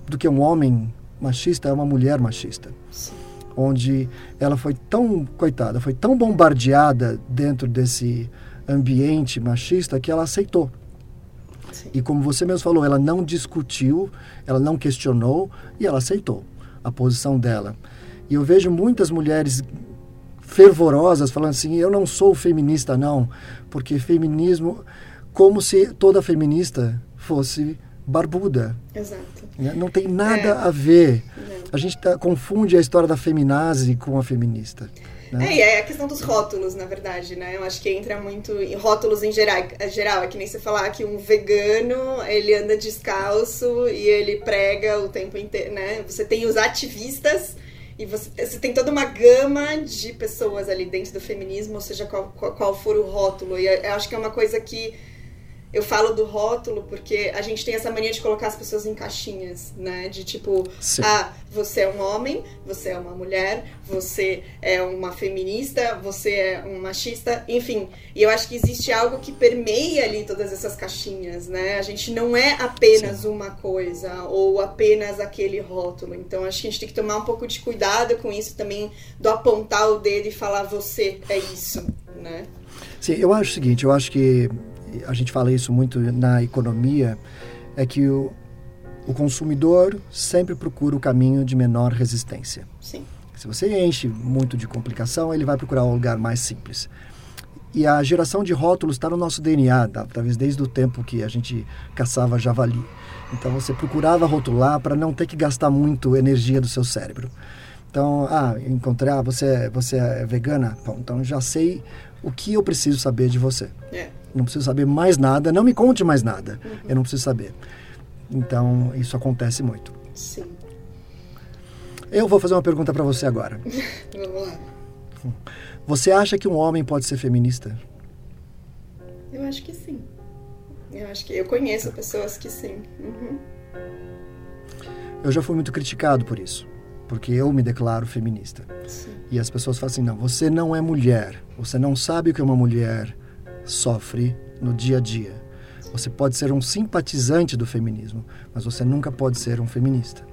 [0.06, 2.70] do que um homem machista é uma mulher machista.
[2.90, 3.14] Sim.
[3.56, 8.28] Onde ela foi tão, coitada, foi tão bombardeada dentro desse
[8.68, 10.70] ambiente machista que ela aceitou.
[11.92, 14.10] E como você mesmo falou, ela não discutiu,
[14.46, 16.44] ela não questionou e ela aceitou
[16.82, 17.76] a posição dela.
[18.28, 19.62] E eu vejo muitas mulheres
[20.40, 23.28] fervorosas falando assim, eu não sou feminista não,
[23.70, 24.84] porque feminismo,
[25.32, 28.76] como se toda feminista fosse barbuda.
[28.94, 29.22] Exato.
[29.58, 29.72] Né?
[29.74, 30.52] Não tem nada é.
[30.52, 31.24] a ver.
[31.36, 31.54] Não.
[31.72, 34.88] A gente tá, confunde a história da feminazi com a feminista.
[35.32, 35.48] Né?
[35.48, 37.56] É, e é a questão dos rótulos, na verdade, né?
[37.56, 40.22] Eu acho que entra muito em rótulos em geral, geral.
[40.22, 45.08] É que nem você falar que um vegano, ele anda descalço e ele prega o
[45.08, 46.04] tempo inteiro, né?
[46.06, 47.56] Você tem os ativistas
[47.98, 52.06] e você, você tem toda uma gama de pessoas ali dentro do feminismo, ou seja,
[52.06, 53.58] qual, qual, for o rótulo.
[53.58, 54.94] E eu acho que é uma coisa que
[55.74, 58.94] eu falo do rótulo porque a gente tem essa mania de colocar as pessoas em
[58.94, 60.08] caixinhas, né?
[60.08, 61.02] De tipo, Sim.
[61.04, 66.64] ah, você é um homem, você é uma mulher, você é uma feminista, você é
[66.64, 67.88] um machista, enfim.
[68.14, 71.76] E eu acho que existe algo que permeia ali todas essas caixinhas, né?
[71.76, 73.28] A gente não é apenas Sim.
[73.28, 76.14] uma coisa ou apenas aquele rótulo.
[76.14, 78.92] Então acho que a gente tem que tomar um pouco de cuidado com isso também,
[79.18, 82.46] do apontar o dedo e falar você é isso, né?
[83.00, 84.48] Sim, eu acho o seguinte, eu acho que
[85.06, 87.18] a gente fala isso muito na economia,
[87.76, 88.32] é que o,
[89.06, 92.66] o consumidor sempre procura o caminho de menor resistência.
[92.80, 93.04] Sim.
[93.36, 96.88] Se você enche muito de complicação, ele vai procurar um lugar mais simples.
[97.74, 100.06] E a geração de rótulos está no nosso DNA, tá?
[100.10, 102.82] talvez desde o tempo que a gente caçava javali.
[103.32, 107.28] Então você procurava rotular para não ter que gastar muito energia do seu cérebro.
[107.90, 110.78] Então, ah, encontrei, ah, você, você é vegana?
[110.86, 111.82] Bom, então já sei
[112.22, 113.68] o que eu preciso saber de você.
[113.92, 116.78] É não preciso saber mais nada, não me conte mais nada, uhum.
[116.88, 117.54] eu não preciso saber.
[118.30, 119.92] Então, isso acontece muito.
[120.14, 120.46] Sim.
[122.10, 123.60] Eu vou fazer uma pergunta para você agora.
[124.12, 124.58] Vamos lá.
[125.86, 127.78] Você acha que um homem pode ser feminista?
[129.32, 130.00] Eu acho que sim.
[130.92, 132.82] Eu acho que eu conheço pessoas que sim.
[133.00, 133.38] Uhum.
[135.22, 136.66] Eu já fui muito criticado por isso,
[137.08, 138.64] porque eu me declaro feminista.
[138.86, 139.10] Sim.
[139.30, 142.40] E as pessoas falam assim: não, você não é mulher, você não sabe o que
[142.40, 143.16] é uma mulher
[143.64, 145.32] sofre no dia a dia.
[145.92, 150.26] Você pode ser um simpatizante do feminismo, mas você nunca pode ser um feminista.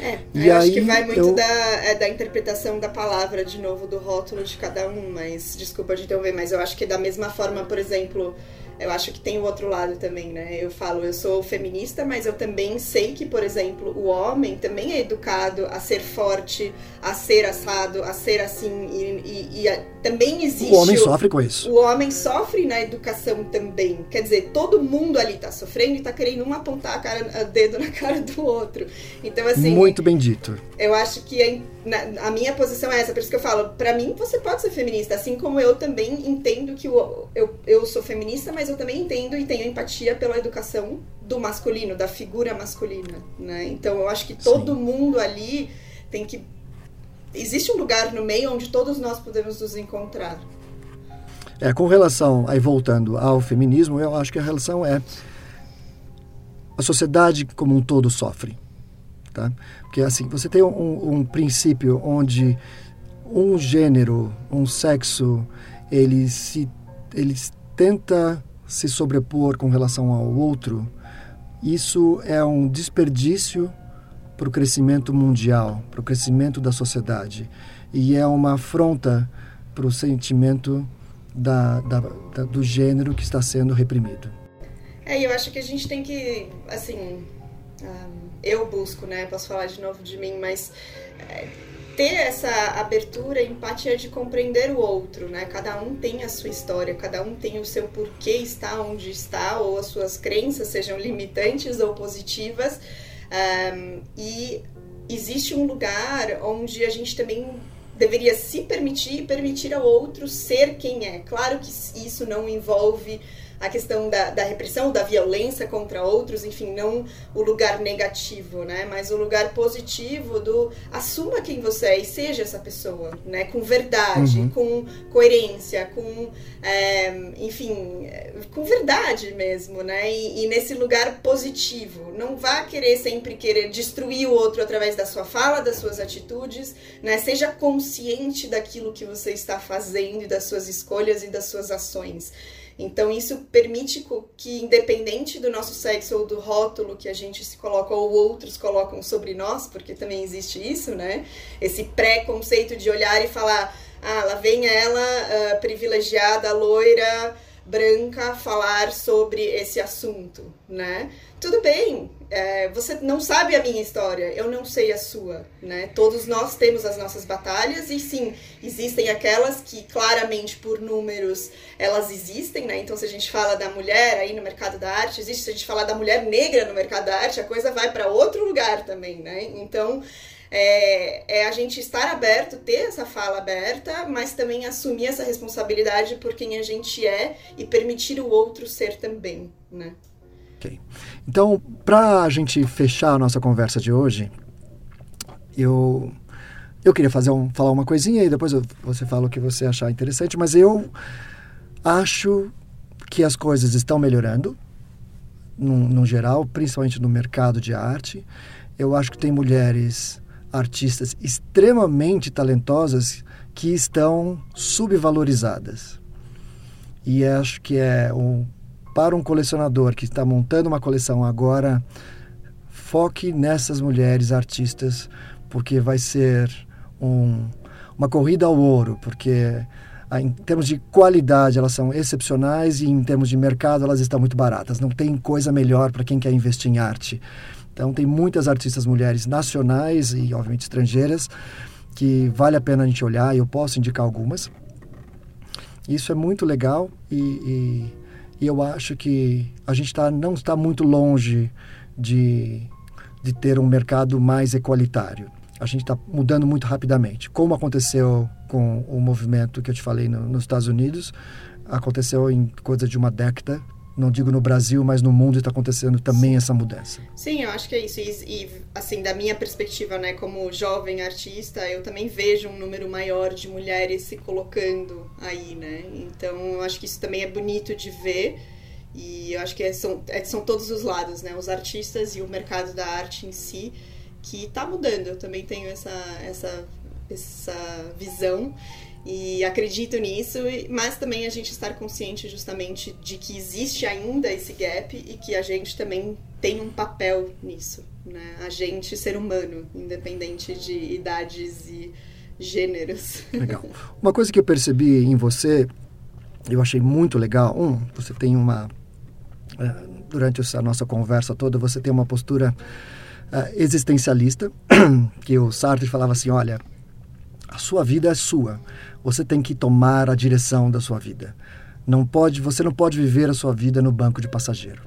[0.00, 1.34] É, e eu aí, acho que vai muito eu...
[1.34, 5.94] da, é, da interpretação da palavra, de novo, do rótulo de cada um, mas desculpa
[5.94, 8.34] de interromper, mas eu acho que da mesma forma, por exemplo,
[8.82, 10.58] eu acho que tem o outro lado também, né?
[10.60, 14.92] Eu falo, eu sou feminista, mas eu também sei que, por exemplo, o homem também
[14.92, 20.44] é educado a ser forte, a ser assado, a ser assim, e, e, e também
[20.44, 20.72] existe.
[20.72, 21.70] O homem o, sofre com isso.
[21.70, 24.04] O homem sofre na educação também.
[24.10, 27.44] Quer dizer, todo mundo ali tá sofrendo e tá querendo um apontar a cara, o
[27.46, 28.86] dedo na cara do outro.
[29.22, 29.70] Então, assim.
[29.70, 30.58] Muito bem dito.
[30.78, 33.70] Eu acho que é na, a minha posição é essa, por isso que eu falo,
[33.70, 37.84] para mim você pode ser feminista, assim como eu também entendo que o, eu, eu
[37.86, 42.54] sou feminista, mas eu também entendo e tenho empatia pela educação do masculino, da figura
[42.54, 43.64] masculina, né?
[43.64, 44.80] Então eu acho que todo Sim.
[44.80, 45.70] mundo ali
[46.10, 46.44] tem que
[47.34, 50.38] existe um lugar no meio onde todos nós podemos nos encontrar.
[51.60, 55.00] É, com relação, aí voltando ao feminismo, eu acho que a relação é
[56.76, 58.58] a sociedade como um todo sofre.
[59.32, 59.50] Tá?
[59.80, 62.56] Porque assim, você tem um, um princípio onde
[63.24, 65.46] um gênero, um sexo,
[65.90, 66.68] ele se
[67.14, 67.34] ele
[67.76, 70.88] tenta se sobrepor com relação ao outro,
[71.62, 73.72] isso é um desperdício
[74.36, 77.48] para o crescimento mundial, para o crescimento da sociedade.
[77.92, 79.30] E é uma afronta
[79.74, 80.86] para o sentimento
[81.34, 84.30] da, da, da, do gênero que está sendo reprimido.
[85.04, 87.24] É, eu acho que a gente tem que, assim,
[87.82, 89.26] um, eu busco, né?
[89.26, 90.72] Posso falar de novo de mim, mas
[91.28, 91.48] é,
[91.96, 95.44] ter essa abertura empatia de compreender o outro, né?
[95.44, 99.60] Cada um tem a sua história, cada um tem o seu porquê está onde está,
[99.60, 102.80] ou as suas crenças, sejam limitantes ou positivas.
[103.74, 104.62] Um, e
[105.08, 107.60] existe um lugar onde a gente também
[107.96, 111.20] deveria se permitir e permitir ao outro ser quem é.
[111.20, 111.70] Claro que
[112.06, 113.20] isso não envolve
[113.62, 118.86] a questão da, da repressão, da violência contra outros, enfim, não o lugar negativo, né?
[118.90, 123.44] Mas o lugar positivo do assuma quem você é e seja essa pessoa, né?
[123.44, 124.50] Com verdade, uhum.
[124.50, 128.10] com coerência, com, é, enfim,
[128.52, 130.10] com verdade mesmo, né?
[130.12, 132.12] E, e, nesse lugar positivo.
[132.18, 136.74] Não vá querer sempre querer destruir o outro através da sua fala, das suas atitudes,
[137.00, 137.16] né?
[137.18, 142.32] Seja consciente daquilo que você está fazendo e das suas escolhas e das suas ações.
[142.78, 144.06] Então, isso permite
[144.36, 148.56] que, independente do nosso sexo ou do rótulo que a gente se coloca ou outros
[148.56, 151.26] colocam sobre nós, porque também existe isso, né?
[151.60, 158.92] Esse pré-conceito de olhar e falar: ah, lá vem ela, uh, privilegiada, loira, branca falar
[158.92, 161.12] sobre esse assunto, né?
[161.40, 165.90] Tudo bem, é, você não sabe a minha história, eu não sei a sua, né?
[165.94, 172.10] Todos nós temos as nossas batalhas e sim, existem aquelas que claramente por números elas
[172.10, 172.78] existem, né?
[172.78, 175.52] Então se a gente fala da mulher aí no mercado da arte, existe se a
[175.52, 178.86] gente falar da mulher negra no mercado da arte, a coisa vai para outro lugar
[178.86, 179.42] também, né?
[179.42, 180.02] Então
[180.50, 186.16] é, é, a gente estar aberto, ter essa fala aberta, mas também assumir essa responsabilidade
[186.16, 189.94] por quem a gente é e permitir o outro ser também, né?
[190.62, 190.78] Ok.
[191.26, 194.30] Então, para a gente fechar a nossa conversa de hoje,
[195.58, 196.12] eu
[196.84, 198.52] eu queria fazer um, falar uma coisinha e depois
[198.82, 200.90] você fala o que você achar interessante, mas eu
[201.84, 202.50] acho
[203.10, 204.56] que as coisas estão melhorando,
[205.56, 208.24] no, no geral, principalmente no mercado de arte.
[208.78, 210.20] Eu acho que tem mulheres
[210.52, 216.00] artistas extremamente talentosas que estão subvalorizadas.
[217.06, 218.44] E acho que é um,
[218.94, 221.82] para um colecionador que está montando uma coleção agora,
[222.70, 225.08] foque nessas mulheres artistas,
[225.48, 226.50] porque vai ser
[227.00, 227.48] um,
[227.96, 229.64] uma corrida ao ouro, porque
[230.10, 234.20] ah, em termos de qualidade elas são excepcionais e em termos de mercado elas estão
[234.20, 234.78] muito baratas.
[234.78, 237.20] Não tem coisa melhor para quem quer investir em arte.
[237.72, 241.30] Então, tem muitas artistas mulheres nacionais e, obviamente, estrangeiras
[241.94, 244.50] que vale a pena a gente olhar eu posso indicar algumas.
[245.88, 247.92] Isso é muito legal e, e,
[248.42, 251.48] e eu acho que a gente tá, não está muito longe
[251.96, 252.68] de,
[253.22, 255.30] de ter um mercado mais equalitário.
[255.60, 257.30] A gente está mudando muito rapidamente.
[257.30, 261.12] Como aconteceu com o movimento que eu te falei no, nos Estados Unidos,
[261.66, 263.62] aconteceu em coisa de uma década
[263.96, 267.00] não digo no Brasil, mas no mundo está acontecendo também essa mudança.
[267.14, 268.00] Sim, eu acho que é isso.
[268.00, 272.88] E, e, assim, da minha perspectiva, né, como jovem artista, eu também vejo um número
[272.88, 275.84] maior de mulheres se colocando aí, né?
[275.94, 278.38] Então, eu acho que isso também é bonito de ver.
[278.94, 281.34] E eu acho que é, são, é, são todos os lados, né?
[281.34, 283.72] Os artistas e o mercado da arte em si,
[284.20, 285.06] que está mudando.
[285.08, 285.90] Eu também tenho essa,
[286.22, 286.68] essa,
[287.10, 288.54] essa visão.
[289.04, 290.38] E acredito nisso,
[290.70, 295.34] mas também a gente estar consciente justamente de que existe ainda esse gap e que
[295.34, 298.36] a gente também tem um papel nisso, né?
[298.46, 301.92] A gente, ser humano, independente de idades e
[302.38, 303.24] gêneros.
[303.32, 303.64] Legal.
[304.00, 305.66] Uma coisa que eu percebi em você,
[306.48, 307.60] eu achei muito legal.
[307.60, 308.68] Um, você tem uma.
[309.58, 309.74] É,
[310.08, 312.54] durante essa nossa conversa toda, você tem uma postura
[313.32, 314.50] é, existencialista,
[315.24, 316.60] que o Sartre falava assim: olha,
[317.54, 318.58] a sua vida é sua
[319.04, 321.34] você tem que tomar a direção da sua vida.
[321.86, 324.82] Não pode, você não pode viver a sua vida no banco de passageiro.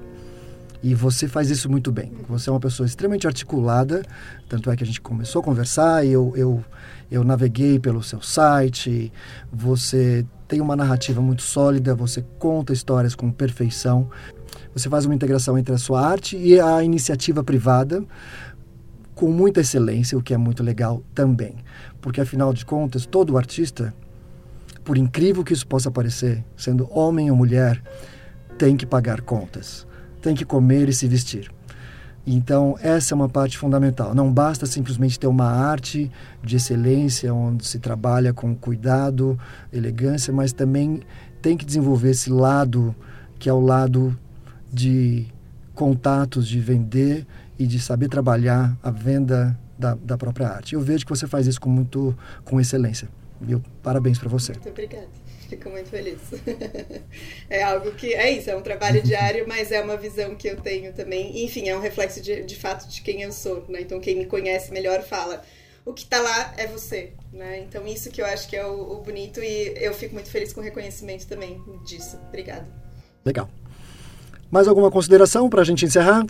[0.82, 2.12] E você faz isso muito bem.
[2.28, 4.02] Você é uma pessoa extremamente articulada,
[4.48, 6.64] tanto é que a gente começou a conversar e eu, eu,
[7.10, 9.12] eu naveguei pelo seu site.
[9.52, 14.08] Você tem uma narrativa muito sólida, você conta histórias com perfeição.
[14.74, 18.04] Você faz uma integração entre a sua arte e a iniciativa privada
[19.16, 21.56] com muita excelência, o que é muito legal também.
[22.06, 23.92] Porque afinal de contas, todo artista
[24.84, 27.82] por incrível que isso possa parecer, sendo homem ou mulher,
[28.56, 29.84] tem que pagar contas,
[30.22, 31.50] tem que comer e se vestir.
[32.24, 34.14] Então, essa é uma parte fundamental.
[34.14, 36.08] Não basta simplesmente ter uma arte
[36.44, 39.36] de excelência, onde se trabalha com cuidado,
[39.72, 41.00] elegância, mas também
[41.42, 42.94] tem que desenvolver esse lado,
[43.36, 44.16] que é o lado
[44.72, 45.26] de
[45.74, 47.26] contatos, de vender
[47.58, 50.74] e de saber trabalhar a venda da, da própria arte.
[50.74, 53.08] Eu vejo que você faz isso com muito com excelência.
[53.40, 54.52] Meu parabéns para você.
[54.52, 55.08] Muito obrigada.
[55.48, 56.18] Fico muito feliz.
[57.48, 60.56] é algo que é isso, é um trabalho diário, mas é uma visão que eu
[60.56, 61.44] tenho também.
[61.44, 63.80] Enfim, é um reflexo de, de fato de quem eu sou, né?
[63.80, 65.42] Então quem me conhece melhor fala
[65.86, 67.60] o que está lá é você, né?
[67.60, 70.52] Então isso que eu acho que é o, o bonito e eu fico muito feliz
[70.52, 72.18] com o reconhecimento também disso.
[72.28, 72.66] Obrigada.
[73.24, 73.48] Legal.
[74.50, 76.26] Mais alguma consideração para a gente encerrar?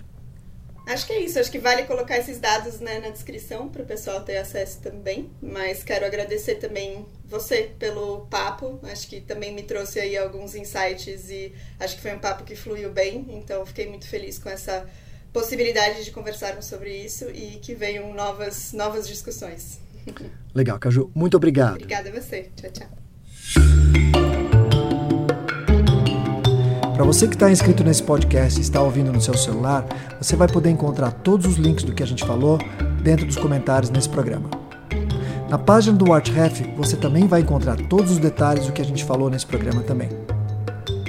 [0.86, 1.38] Acho que é isso.
[1.38, 5.28] Acho que vale colocar esses dados né, na descrição para o pessoal ter acesso também.
[5.42, 8.78] Mas quero agradecer também você pelo papo.
[8.84, 12.54] Acho que também me trouxe aí alguns insights e acho que foi um papo que
[12.54, 13.26] fluiu bem.
[13.30, 14.88] Então fiquei muito feliz com essa
[15.32, 19.80] possibilidade de conversarmos sobre isso e que venham novas, novas discussões.
[20.54, 21.10] Legal, Caju.
[21.14, 21.74] Muito obrigado.
[21.74, 22.48] Obrigada a você.
[22.56, 24.25] Tchau, tchau.
[26.96, 29.84] Para você que está inscrito nesse podcast e está ouvindo no seu celular,
[30.18, 32.58] você vai poder encontrar todos os links do que a gente falou
[33.02, 34.48] dentro dos comentários nesse programa.
[35.50, 39.04] Na página do ArtRef, você também vai encontrar todos os detalhes do que a gente
[39.04, 40.08] falou nesse programa também.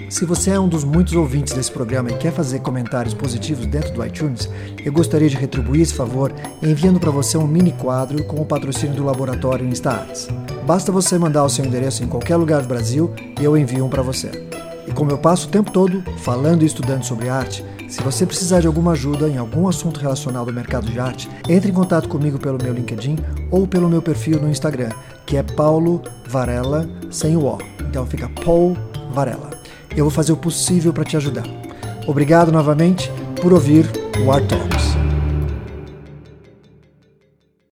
[0.09, 3.93] Se você é um dos muitos ouvintes desse programa e quer fazer comentários positivos dentro
[3.93, 4.49] do iTunes,
[4.83, 8.97] eu gostaria de retribuir esse favor enviando para você um mini quadro com o patrocínio
[8.97, 10.27] do laboratório InstaArts.
[10.65, 13.89] Basta você mandar o seu endereço em qualquer lugar do Brasil e eu envio um
[13.89, 14.47] para você.
[14.87, 18.59] E como eu passo o tempo todo falando e estudando sobre arte, se você precisar
[18.59, 22.39] de alguma ajuda em algum assunto relacionado ao mercado de arte, entre em contato comigo
[22.39, 23.17] pelo meu LinkedIn
[23.51, 24.89] ou pelo meu perfil no Instagram,
[25.25, 27.57] que é Paulo Varela sem o O.
[27.81, 28.75] Então fica Paul
[29.13, 29.51] Varela.
[29.91, 31.45] Eu vou fazer o possível para te ajudar.
[32.05, 33.11] Obrigado novamente
[33.41, 33.89] por ouvir
[34.25, 34.96] o Art Talks.